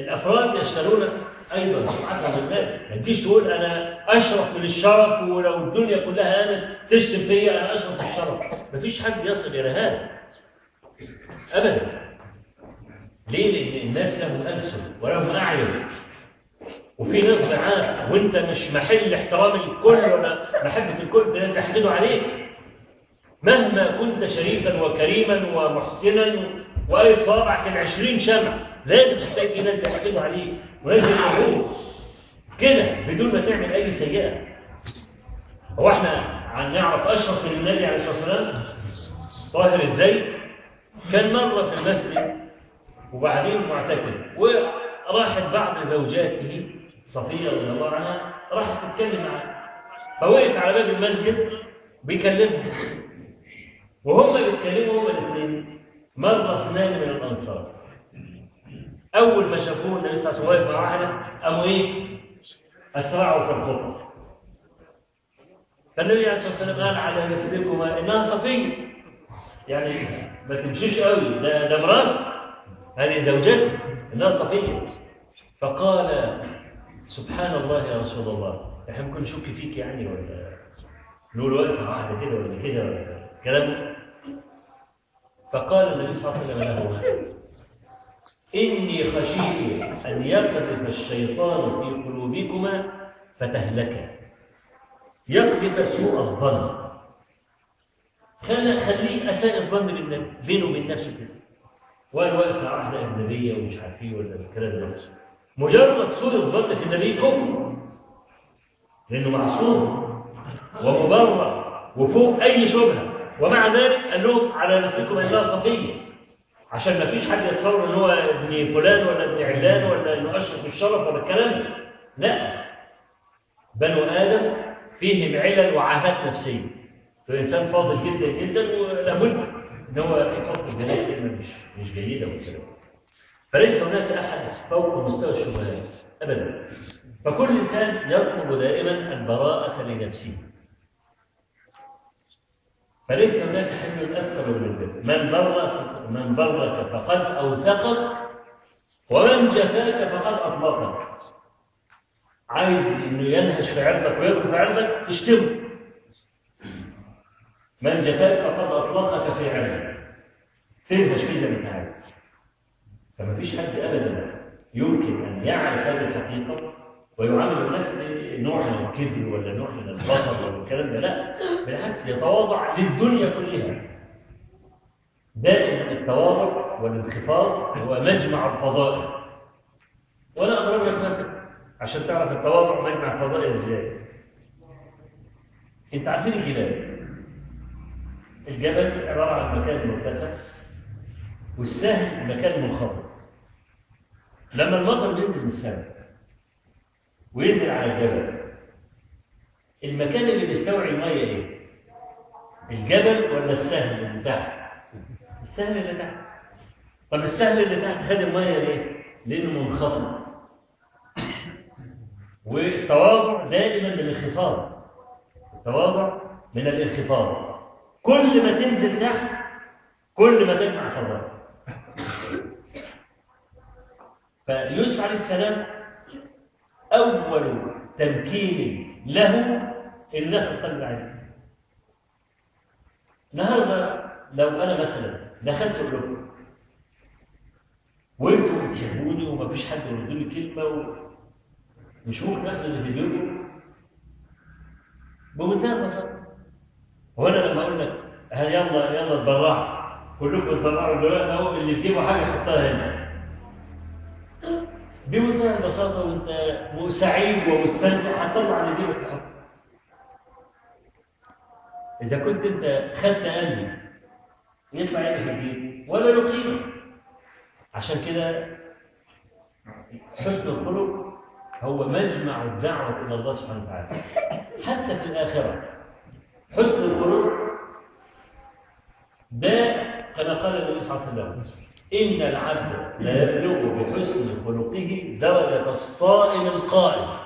الأفراد 0.00 0.62
يشترون 0.62 1.08
أيضا 1.54 1.92
سمعتها 1.92 2.36
بالمال. 2.36 2.80
ما 2.90 2.96
تجيش 2.96 3.24
تقول 3.24 3.50
أنا 3.52 3.98
أشرف 4.16 4.56
من 4.56 4.64
الشرف 4.64 5.22
ولو 5.22 5.64
الدنيا 5.64 6.04
كلها 6.04 6.34
قامت 6.34 6.64
تشتم 6.90 7.18
فيا 7.18 7.50
أنا 7.50 7.74
أشرف 7.74 8.00
من 8.00 8.08
الشرف. 8.08 8.40
مفيش 8.74 9.02
حد 9.02 9.26
يصل 9.26 9.54
إلى 9.54 9.68
هذا. 9.68 10.08
ابدا. 11.52 11.86
ليه؟ 13.28 13.52
لأن 13.52 13.88
الناس 13.88 14.20
لهم 14.20 14.46
ألسن 14.46 14.92
ولهم 15.02 15.36
أعين. 15.36 15.86
وفي 16.98 17.22
ناس 17.22 17.52
معاك 17.52 18.10
وأنت 18.12 18.36
مش 18.36 18.72
محل 18.74 19.14
احترام 19.14 19.60
الكل 19.60 20.12
ولا 20.12 20.36
محبة 20.64 21.02
الكل 21.02 21.32
ده 21.32 21.54
تحقدوا 21.54 21.90
عليك. 21.90 22.22
مهما 23.44 23.96
كنت 23.96 24.24
شريفا 24.24 24.82
وكريما 24.82 25.46
ومحسنا 25.54 26.48
وقايد 26.88 27.18
صوابعك 27.18 27.66
العشرين 27.72 28.20
شمع 28.20 28.54
لازم 28.86 29.20
تحتاج 29.20 29.46
إلى 29.46 29.74
أن 29.74 29.78
يحقدوا 29.90 30.20
عليك 30.20 30.54
ولازم 30.84 31.08
يعوق 31.10 31.76
كده 32.60 32.96
بدون 33.08 33.32
ما 33.32 33.40
تعمل 33.40 33.72
أي 33.72 33.90
سيئة. 33.90 34.40
هو 35.78 35.90
إحنا 35.90 36.10
عن 36.54 36.74
نعرف 36.74 37.06
أشرف 37.06 37.44
من 37.44 37.52
النبي 37.52 37.86
عليه 37.86 38.10
الصلاة 38.10 38.48
والسلام؟ 38.48 38.54
طاهر 39.52 39.82
الذيل 39.82 40.24
كان 41.12 41.32
مرة 41.32 41.70
في 41.70 41.86
المسجد 41.86 42.36
وبعدين 43.12 43.62
معتكف. 43.68 44.14
وراحت 44.36 45.52
بعض 45.52 45.84
زوجاته 45.86 46.70
صفية 47.06 47.50
رضي 47.50 47.66
الله 47.70 47.90
عنها 47.90 48.34
راحت 48.52 48.78
تتكلم 48.84 49.22
معاه 49.22 49.54
فوقف 50.20 50.56
على 50.56 50.72
باب 50.72 50.94
المسجد 50.94 51.50
بيكلمها. 52.04 52.64
وهم 54.04 54.44
بيتكلموا 54.44 55.02
هما 55.02 55.10
الاثنين 55.10 55.80
مر 56.16 56.56
اثنان 56.58 56.92
من 57.00 57.08
الأنصار. 57.10 57.74
أول 59.14 59.44
ما 59.44 59.60
شافوه 59.60 59.98
النبي 59.98 60.18
صلى 60.18 60.30
الله 60.32 60.40
عليه 60.50 60.60
وسلم 60.60 60.68
واقف 60.68 60.70
مع 60.74 60.80
واحدة 60.80 61.10
قاموا 61.42 61.64
إيه؟ 61.64 62.04
أسرعوا 62.96 63.46
في 63.46 63.52
الخطبه 63.52 64.04
فالنبي 65.96 66.26
عليه 66.26 66.36
الصلاة 66.36 66.50
والسلام 66.50 66.86
قال 66.86 66.96
على 66.96 67.26
رسلكما 67.32 67.98
إنها 67.98 68.22
صفيه 68.22 68.72
يعني 69.68 70.08
ما 70.48 70.62
تمشيش 70.62 71.00
قوي. 71.00 71.34
ده 71.38 71.68
ده 71.68 71.78
مرات. 71.86 72.16
هذه 72.98 73.20
زوجته 73.20 73.78
إنها 74.14 74.30
صفيه 74.30 74.82
فقال 75.60 76.40
سبحان 77.06 77.54
الله 77.54 77.82
يا 77.88 77.98
رسول 78.00 78.34
الله. 78.34 78.74
إحنا 78.90 79.04
ممكن 79.04 79.20
نشك 79.20 79.44
فيك 79.44 79.76
يعني 79.76 80.06
ولا 80.06 80.54
نقول 81.34 81.80
مع 81.80 81.90
واحدة 81.90 82.20
كده 82.20 82.34
ولا 82.36 82.62
كده 82.62 82.84
ولا 82.84 83.28
الكلام 83.38 83.70
ده 83.70 83.93
فقال 85.54 86.00
النبي 86.00 86.16
صلى 86.16 86.32
الله 86.34 86.66
عليه 86.66 86.74
وسلم 86.74 87.34
إني 88.54 89.12
خشيت 89.12 89.82
أن 90.06 90.26
يقذف 90.26 90.88
الشيطان 90.88 91.60
في 91.80 92.08
قلوبكما 92.08 92.74
فتهلكا 93.38 94.10
يقذف 95.28 95.88
سوء 95.88 96.20
الظن. 96.20 96.84
خليه 98.42 99.30
أساء 99.30 99.62
الظن 99.62 99.86
بينه 100.46 100.66
وبين 100.66 100.88
نفسه 100.88 101.16
كده. 101.18 101.34
وأنا 102.12 102.38
واقف 102.38 102.62
مع 102.62 102.76
واحدة 102.76 103.00
أجنبية 103.00 103.58
ومش 103.58 103.78
عارف 103.78 104.02
إيه 104.02 104.16
ولا 104.16 104.34
الكلام 104.34 104.80
ده. 104.80 104.96
مجرد 105.56 106.12
سوء 106.12 106.34
الظن 106.34 106.74
في 106.74 106.84
النبي 106.84 107.16
كفر. 107.16 107.76
لأنه 109.10 109.30
معصوم. 109.30 110.04
ومبرر. 110.86 111.64
وفوق 111.96 112.42
أي 112.42 112.68
شبهة. 112.68 113.03
ومع 113.40 113.66
ذلك 113.74 114.04
قال 114.10 114.22
لهم 114.22 114.52
على 114.52 114.80
نفسكم 114.80 115.18
انها 115.18 115.42
صفية. 115.42 115.94
عشان 116.72 116.98
ما 116.98 117.04
فيش 117.06 117.30
حد 117.30 117.52
يتصور 117.52 117.84
إن 117.84 117.94
هو 117.94 118.06
ابن 118.10 118.74
فلان 118.74 119.06
ولا 119.06 119.24
ابن 119.24 119.42
علان 119.42 119.84
ولا 119.90 120.18
إنه 120.18 120.36
أشرف 120.36 120.66
الشرف 120.66 121.06
ولا 121.08 121.22
الكلام 121.22 121.50
ده. 121.62 121.68
لا. 122.18 122.64
بنو 123.74 124.04
آدم 124.04 124.52
فيهم 125.00 125.40
علل 125.40 125.74
وعاهات 125.74 126.26
نفسية. 126.26 126.60
فالإنسان 127.28 127.72
فاضل 127.72 128.04
جدا 128.04 128.26
جدا 128.26 128.80
ولابد 128.80 129.44
إن 129.90 129.98
هو 129.98 130.18
يحط 130.18 130.58
الجنات 130.68 131.06
كلمة 131.06 131.38
مش 131.40 131.46
مش 131.78 131.92
جيدة 131.92 132.26
والكلام 132.26 132.60
فليس 133.52 133.82
هناك 133.82 134.12
أحد 134.12 134.48
فوق 134.50 135.06
مستوى 135.06 135.30
الشبهات 135.30 135.82
ابدا. 136.22 136.68
فكل 137.24 137.58
إنسان 137.58 138.10
يطلب 138.10 138.58
دائما 138.58 139.12
البراءة 139.12 139.82
لنفسه. 139.82 140.53
فليس 143.08 143.46
هناك 143.46 143.70
حمل 143.70 144.16
أثقل 144.16 144.60
من 144.60 144.64
البر. 144.64 145.02
من 145.04 145.30
بر 145.30 146.10
من 146.10 146.34
برك 146.34 146.86
فقد 146.92 147.20
أوثقك 147.20 148.16
ومن 149.10 149.48
جفاك 149.48 150.08
فقد 150.08 150.34
أطلقك. 150.34 151.08
عايز 152.50 152.86
إنه 152.86 153.22
ينهش 153.22 153.70
في 153.70 153.82
عرضك 153.88 154.20
ويركب 154.20 154.50
في 154.50 154.56
عرضك 154.56 155.06
تشتمه 155.08 155.60
من 157.82 158.04
جفاك 158.04 158.38
فقد 158.38 158.72
أطلقك 158.72 159.32
في 159.32 159.50
عرضك. 159.50 159.94
تنهش 160.88 161.24
فيه 161.24 161.40
زي 161.40 161.50
ما 161.50 161.56
انت 161.56 161.66
عايز 161.66 162.04
فما 163.18 163.36
فيش 163.36 163.58
حد 163.58 163.78
ابدا 163.78 164.34
يمكن 164.74 165.24
أن 165.24 165.46
يعرف 165.46 165.86
هذه 165.86 166.08
الحقيقة. 166.08 166.83
ويعامل 167.18 167.66
الناس 167.66 167.98
نوع 168.40 168.62
من 168.66 168.86
الكبر 168.86 169.28
ولا 169.28 169.54
نوع 169.54 169.70
من 169.70 169.88
البطر 169.88 170.44
ولا 170.44 170.62
الكلام 170.62 170.92
ده. 170.92 171.00
لا 171.00 171.34
بالعكس 171.66 172.06
يتواضع 172.06 172.78
للدنيا 172.78 173.30
كلها. 173.30 173.82
دائما 175.34 175.92
التواضع 175.92 176.80
والانخفاض 176.80 177.78
هو 177.78 178.02
مجمع 178.02 178.54
الفضائل. 178.54 179.08
وأنا 180.36 180.68
اضرب 180.68 180.88
لك 180.88 181.04
مثل 181.04 181.26
عشان 181.80 182.06
تعرف 182.06 182.32
التواضع 182.32 182.80
مجمع 182.80 183.14
الفضائل 183.14 183.52
إزاي. 183.52 183.92
أنت 185.94 186.08
عارفين 186.08 186.32
الجبال؟ 186.32 186.94
الجبل 188.48 189.08
عبارة 189.08 189.30
عن 189.30 189.60
مكان 189.60 189.88
مرتفع 189.88 190.34
والسهل 191.58 192.38
مكان 192.38 192.62
منخفض. 192.62 193.04
لما 194.54 194.80
المطر 194.80 195.12
بينزل 195.12 195.42
من 195.42 195.48
السماء 195.48 195.93
وينزل 197.34 197.70
على 197.70 197.92
الجبل 197.92 198.34
المكان 199.84 200.24
اللي 200.30 200.46
بيستوعب 200.46 200.88
المية 200.88 201.10
إيه؟ 201.12 201.58
الجبل 202.70 203.30
ولا 203.30 203.52
السهل 203.52 204.04
اللي 204.06 204.22
تحت؟ 204.24 204.52
السهل 205.42 205.76
اللي 205.78 206.02
تحت 206.02 206.14
طب 207.10 207.18
السهل 207.18 207.62
اللي 207.62 207.82
تحت 207.94 208.04
خد 208.04 208.16
المية 208.20 208.58
ليه؟ 208.58 209.04
لأنه 209.26 209.62
منخفض 209.62 210.24
والتواضع 212.44 213.46
دائما 213.46 213.88
من 213.88 214.00
الانخفاض 214.00 214.84
التواضع 215.54 216.18
من 216.54 216.66
الانخفاض 216.66 217.54
كل 218.02 218.42
ما 218.42 218.58
تنزل 218.62 219.00
تحت 219.00 219.30
كل 220.14 220.46
ما 220.46 220.54
تجمع 220.54 220.90
فضائل 220.90 221.22
فيوسف 224.46 225.04
عليه 225.04 225.14
السلام 225.14 225.66
أول 226.94 227.62
تمكين 227.98 229.02
له 229.06 229.34
إنه 230.14 230.46
قلب 230.62 230.82
عليه 230.82 231.32
النهارده 233.34 234.04
لو 234.34 234.48
أنا 234.48 234.80
مثلا 234.80 235.20
دخلت 235.42 235.76
أوروبا 235.76 236.24
وانتوا 238.18 238.68
بتحبوني 238.68 239.28
ومفيش 239.28 239.70
حد 239.70 239.78
يرد 239.90 240.10
لي 240.10 240.24
ممكن 242.26 242.46
اخد 242.46 242.64
اللي 242.64 242.82
في 242.82 242.88
ايديكم 242.88 243.48
بمنتهى 245.36 245.72
البساطة. 245.72 246.26
هو 247.18 247.28
أنا 247.28 247.36
لما 247.36 247.62
أقول 247.62 247.80
لك 247.80 247.92
يلا 248.32 249.00
يلا 249.00 249.14
اتبرعوا 249.22 249.84
كلكم 250.20 250.48
اتبرعوا 250.48 251.00
دلوقتي 251.00 251.32
أهو 251.32 251.56
اللي 251.56 251.74
في 251.74 251.82
جيبه 251.82 252.06
حاجة 252.06 252.20
يحطها 252.22 252.72
هنا. 252.72 253.03
بمنتهى 255.06 255.56
البساطة 255.56 256.04
وانت 256.06 256.90
سعيد 256.90 257.48
ومستمتع 257.48 258.10
هتطلع 258.10 258.60
اللي 258.60 258.76
جيبك 258.76 259.06
تحط 259.06 259.20
إذا 262.02 262.18
كنت 262.18 262.44
انت 262.46 262.94
خدت 262.96 263.26
قلبي 263.26 263.68
يطلع 264.72 265.00
إيه 265.00 265.16
الجيب 265.16 265.88
ولا 265.90 266.10
له 266.10 266.30
قيمة. 266.30 266.60
عشان 267.74 268.04
كده 268.06 268.56
حسن 270.16 270.48
الخلق 270.48 271.14
هو 271.62 271.88
مجمع 271.88 272.42
الدعوة 272.42 273.06
إلى 273.06 273.14
الله 273.14 273.34
سبحانه 273.34 273.62
وتعالى. 273.62 273.88
حتى 274.64 274.98
في 274.98 275.04
الآخرة 275.06 275.62
حسن 276.52 276.82
الخلق 276.84 277.32
ده 279.30 279.72
كما 280.16 280.42
قال 280.42 280.62
النبي 280.62 280.84
صلى 280.84 281.12
الله 281.12 281.22
عليه 281.24 281.40
وسلم. 281.40 281.63
إن 281.92 282.22
العبد 282.22 283.02
لا 283.02 283.22
يبلغ 283.22 283.82
بحسن 283.82 284.44
خلقه 284.44 285.16
درجة 285.20 285.68
الصائم 285.68 286.46
القائم. 286.46 287.18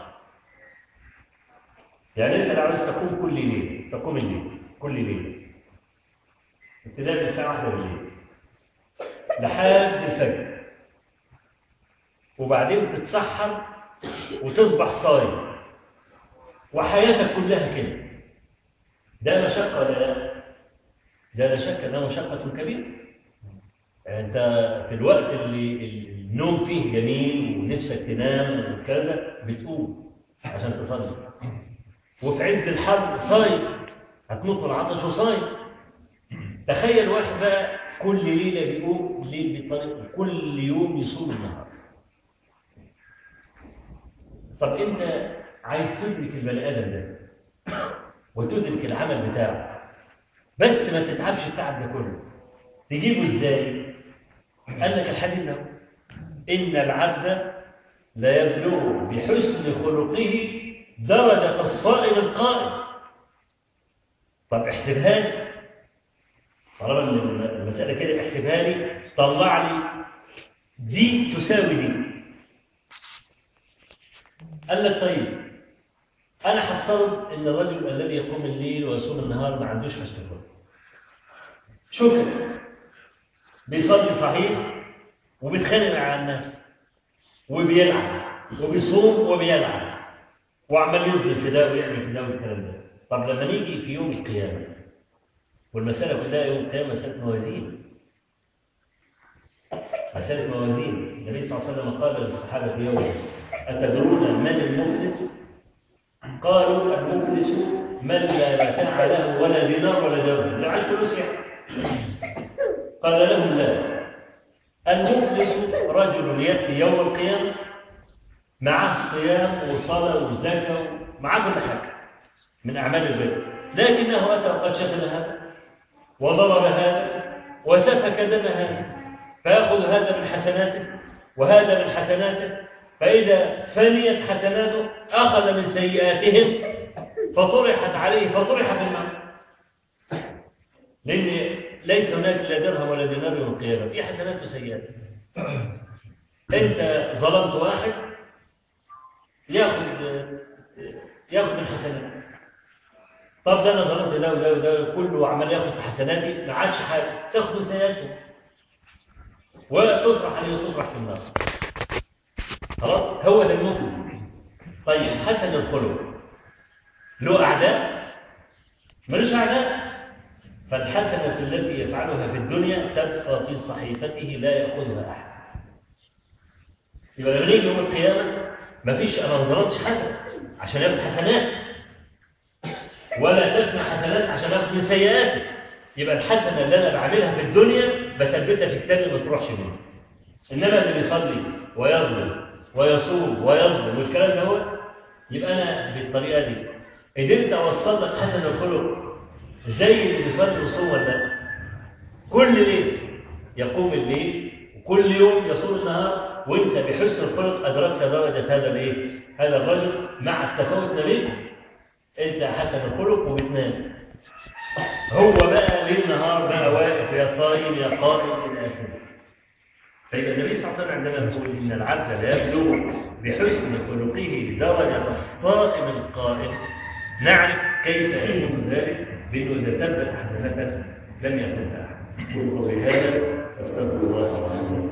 يعني 2.16 2.42
أنت 2.42 2.58
لو 2.58 2.62
عايز 2.62 2.86
تقوم 2.86 3.18
كل 3.22 3.34
ليل 3.34 3.88
تقوم 3.92 4.16
الليل 4.16 4.58
كل 4.80 4.94
ليل 4.94 5.52
ابتداء 6.86 7.14
من 7.14 7.26
الساعة 7.26 7.48
واحدة 7.48 7.68
بالليل. 7.68 8.10
لحد 9.40 10.02
الفجر. 10.10 10.58
وبعدين 12.38 12.92
تتسحر 12.92 13.66
وتصبح 14.42 14.92
صايم 14.92 15.48
وحياتك 16.72 17.36
كلها 17.36 17.76
كده. 17.76 17.96
ده 19.22 19.46
مشقة 19.46 19.80
ولا 19.80 19.98
لا؟ 19.98 20.42
ده 21.34 21.54
لا 21.54 21.60
شك 21.60 21.84
انها 21.84 22.06
مشقة 22.06 22.50
كبيرة. 22.50 22.86
انت 24.08 24.32
في 24.88 24.94
الوقت 24.94 25.30
اللي 25.34 26.08
النوم 26.08 26.64
فيه 26.64 26.92
جميل 26.92 27.58
ونفسك 27.58 28.06
تنام 28.06 28.58
والكلام 28.74 29.06
ده 29.06 29.44
بتقوم 29.46 30.12
عشان 30.44 30.80
تصلي. 30.80 31.10
وفي 32.22 32.44
عز 32.44 32.68
الحر 32.68 33.16
صايم 33.16 33.60
هتموت 34.30 34.58
من 34.58 34.64
العطش 34.64 35.04
وصايم. 35.04 35.42
تخيل 36.68 37.08
واحد 37.08 37.40
بقى 37.40 37.78
كل 38.02 38.24
ليلة 38.24 38.60
بيقوم 38.78 39.24
ليل 39.28 39.68
بطريق 39.68 40.10
كل 40.16 40.58
يوم 40.58 40.96
يصوم 40.96 41.30
النهار. 41.30 41.66
طب 44.60 44.76
انت 44.76 45.30
عايز 45.64 46.00
تدرك 46.02 46.34
البني 46.34 46.68
آدم 46.68 46.90
ده 46.90 47.18
وتدرك 48.34 48.84
العمل 48.84 49.30
بتاعه 49.30 49.80
بس 50.58 50.92
ما 50.92 51.14
تتعبش 51.14 51.46
التعب 51.46 51.82
ده 51.82 51.92
كله 51.92 52.20
تجيبه 52.90 53.22
إزاي 53.22 53.77
قال 54.68 54.90
لك 54.98 55.08
الحديث 55.08 55.44
ده. 55.44 55.56
إن 56.50 56.76
العبد 56.76 57.52
لا 58.16 58.42
يبلغ 58.42 59.04
بحسن 59.04 59.74
خلقه 59.84 60.62
درجة 60.98 61.60
الصائم 61.60 62.18
القائم. 62.18 62.84
طب 64.50 64.62
احسبها 64.62 65.20
لي. 65.20 65.48
طالما 66.80 67.10
المسألة 67.52 68.00
كده 68.00 68.20
احسبها 68.20 68.62
لي 68.62 69.00
طلع 69.16 69.68
لي. 69.68 70.04
دي 70.78 71.34
تساوي 71.34 71.74
دي. 71.74 71.88
قال 74.68 74.84
لك 74.84 75.00
طيب 75.00 75.48
أنا 76.46 76.72
هفترض 76.72 77.32
إن 77.32 77.48
الرجل 77.48 77.88
الذي 77.88 78.14
يقوم 78.14 78.44
الليل 78.44 78.84
ويصوم 78.84 79.18
النهار 79.18 79.60
ما 79.60 79.66
عندوش 79.66 79.92
حسن 79.92 80.28
خلق. 80.30 80.46
شكر 81.90 82.24
بيصلي 83.68 84.14
صحيح 84.14 84.58
وبيتخانق 85.42 85.92
مع 85.94 86.14
الناس 86.14 86.64
وبيلعب 87.48 88.20
وبيصوم 88.62 89.28
وبيلعب 89.30 89.98
وعمال 90.68 91.08
يظلم 91.08 91.40
في 91.40 91.50
ده 91.50 91.72
ويعمل 91.72 92.06
في 92.06 92.12
ده 92.12 92.22
والكلام 92.22 92.62
ده. 92.62 92.72
طب 93.10 93.28
لما 93.28 93.44
نيجي 93.44 93.80
في 93.82 93.94
يوم 93.94 94.12
القيامة 94.12 94.66
والمسألة 95.72 96.24
كلها 96.24 96.44
يوم 96.44 96.64
القيامة 96.64 96.92
مسألة 96.92 97.24
موازين. 97.24 97.82
مسألة 100.16 100.58
موازين. 100.58 100.94
النبي 100.94 101.44
صلى 101.44 101.58
الله 101.58 101.68
عليه 101.70 101.80
وسلم 101.82 102.02
قال 102.02 102.22
للصحابة 102.22 102.76
في 102.76 102.80
يوم 102.82 103.04
أتدرون 103.66 104.40
من 104.40 104.46
المفلس؟ 104.46 105.42
قالوا 106.42 106.98
المفلس 106.98 107.50
من 108.02 108.14
لا 108.14 108.72
متاع 108.72 109.04
له 109.04 109.42
ولا 109.42 109.66
دينار 109.66 110.04
ولا 110.04 110.26
درهم. 110.26 110.60
لا 110.60 110.80
فلوس 110.80 111.18
يعني. 111.18 111.38
قال 113.02 113.28
لهم 113.28 113.58
لا. 113.58 113.98
المفلس 114.88 115.64
رجل 115.88 116.40
يأتي 116.40 116.72
يوم 116.72 116.94
القيامة 116.94 117.54
معه 118.60 118.96
صيام 118.96 119.70
وصلاة 119.70 120.32
وزكاة 120.32 120.86
معه 121.20 121.54
كل 121.54 121.60
حاجة 121.60 121.92
من 122.64 122.76
أعمال 122.76 123.02
البر 123.02 123.42
لكنه 123.74 124.34
أتى 124.34 124.48
وقد 124.48 124.74
شتم 124.74 125.00
هذا 125.00 125.38
وضرب 126.20 126.64
هذا 126.64 127.22
وسفك 127.66 128.20
دم 128.20 128.46
هذا 128.46 128.86
فيأخذ 129.42 129.86
هذا 129.86 130.18
من 130.18 130.26
حسناته 130.26 130.86
وهذا 131.36 131.84
من 131.84 131.90
حسناته. 131.90 132.68
فإذا 133.00 133.64
فنيت 133.64 134.30
حسناته 134.30 134.90
أخذ 135.10 135.56
من 135.56 135.62
سيئاتهم 135.62 136.64
فطرحت 137.36 137.94
عليه 137.94 138.28
فطرح 138.28 138.72
في 138.72 138.80
النار 138.82 139.08
لأن 141.04 141.58
ليس 141.84 142.14
هناك 142.14 142.50
لا 142.50 142.58
درهم 142.58 142.88
ولا 142.88 143.06
دينار 143.06 143.36
يوم 143.36 143.52
القيامة 143.52 143.92
في 143.92 144.02
حسنات 144.02 144.42
وسيئات. 144.42 144.88
أنت 146.54 147.10
ظلمت 147.16 147.54
واحد 147.54 147.92
ياخذ 149.48 149.82
يأخذ 151.32 151.56
من 151.56 151.66
حسناته. 151.66 152.22
طب 153.44 153.64
ده 153.64 153.72
أنا 153.72 153.82
ظلمت 153.82 154.20
ده 154.20 154.32
وده 154.32 154.52
وده 154.52 154.94
كله 154.94 155.28
عمال 155.28 155.52
يأخذ 155.52 155.76
في 155.76 155.82
حسناتي 155.82 156.46
ما 156.46 156.52
عادش 156.52 156.82
حاجة. 156.82 157.30
تأخذ 157.32 157.58
من 157.58 157.64
سيئاته. 157.64 158.16
وتطرح 159.70 160.32
عليه 160.32 160.54
وتطرح 160.54 160.88
في 160.88 160.96
النار. 160.96 161.20
خلاص؟ 162.80 163.26
هو 163.26 163.42
ده 163.42 163.54
المفلس 163.54 164.12
طيب 164.86 165.02
حسن 165.02 165.54
الخلق. 165.54 166.00
له 167.20 167.44
أعداء؟ 167.44 167.98
ملوش 169.08 169.34
أعداء؟ 169.34 169.77
فالحسنة 170.70 171.38
التي 171.38 171.80
يفعلها 171.82 172.28
في 172.28 172.38
الدنيا 172.38 172.86
تبقى 172.96 173.46
في 173.46 173.56
صحيفته 173.58 174.20
لا 174.40 174.50
يأخذها 174.50 175.10
أحد. 175.10 175.28
يبقى 177.18 177.34
لما 177.36 177.46
نيجي 177.46 177.66
يوم 177.66 177.78
القيامة 177.78 178.32
ما 178.84 178.94
فيش 178.94 179.18
أنا 179.20 179.28
ما 179.36 179.42
ظلمتش 179.42 179.84
حد 179.84 179.98
عشان 180.60 180.82
ياخد 180.82 180.98
حسنات. 181.00 181.52
ولا 183.20 183.60
تفنى 183.66 183.84
حسنات 183.84 184.30
عشان 184.30 184.52
أخد 184.52 184.74
من 184.74 184.82
سيئاتك 184.82 185.42
يبقى 185.96 186.16
الحسنة 186.16 186.64
اللي 186.64 186.76
أنا 186.78 186.92
بعملها 186.92 187.34
في 187.34 187.40
الدنيا 187.40 187.90
بثبتها 188.20 188.68
في 188.68 188.78
كتابي 188.78 189.12
ما 189.12 189.18
تروحش 189.18 189.50
مني 189.50 189.72
إنما 190.52 190.82
اللي 190.82 190.92
بيصلي 190.94 191.42
ويظلم 191.76 192.48
ويصوم 192.74 193.44
ويظلم 193.44 193.98
والكلام 193.98 194.30
ده 194.30 194.42
هو 194.42 194.78
يبقى 195.30 195.52
أنا 195.52 195.94
بالطريقة 195.94 196.40
دي. 196.48 196.54
قدرت 197.18 197.52
اوصل 197.52 198.04
لك 198.04 198.16
حسن 198.22 198.42
الخلق 198.46 199.07
زي 199.66 200.02
اللي 200.02 200.22
بيصلي 200.22 200.58
ويصوم 200.60 200.88
ولا 200.88 201.30
كل 202.30 202.54
ليل 202.64 202.98
يقوم 203.56 203.92
الليل 203.92 204.52
وكل 204.76 205.16
يوم 205.16 205.46
يصوم 205.46 205.78
النهار 205.78 206.44
وانت 206.48 206.72
بحسن 206.78 207.24
الخلق 207.24 207.66
أدركت 207.66 208.02
درجة 208.02 208.56
هذا 208.56 208.70
الإيه؟ 208.70 209.18
هذا 209.38 209.56
الرجل 209.56 210.08
مع 210.20 210.44
التفاوت 210.44 210.90
ما 210.92 211.32
أنت 212.18 212.42
حسن 212.42 212.78
الخلق 212.92 213.18
وبتنام. 213.28 213.92
هو 215.12 215.30
بقى 215.32 215.84
ليل 215.84 216.08
نهار 216.08 216.46
بقى 216.48 216.72
واقف 216.72 217.12
يا 217.12 217.26
صايم 217.26 217.74
يا 217.74 217.88
قائم 218.00 218.50
إلى 218.50 218.60
آخره. 218.60 218.98
فإذا 220.10 220.34
النبي 220.34 220.56
صلى 220.56 220.70
الله 220.70 220.82
عليه 220.82 220.92
وسلم 220.92 221.18
عندما 221.18 221.32
يقول 221.32 221.56
إن 221.56 221.72
العبد 221.72 222.18
لا 222.24 222.36
يبلغ 222.52 222.92
بحسن 223.24 223.78
خلقه 223.86 224.56
درجة 224.60 225.08
الصائم 225.08 225.84
القائم 225.96 226.54
نعرف 227.22 227.58
كيف 227.84 228.14
يكون 228.14 228.68
ذلك؟ 228.70 229.17
بأنه 229.32 229.68
إذا 229.68 229.86
ثبت 229.86 230.14
حسناته 230.14 230.82
لم 231.22 231.38
يكن 231.38 231.66
أحد. 231.80 231.98
قل 232.34 232.58
قولي 232.58 232.82
هذا 232.82 233.20
أستغفر 233.62 233.96
الله 233.96 234.38
العظيم 234.38 234.90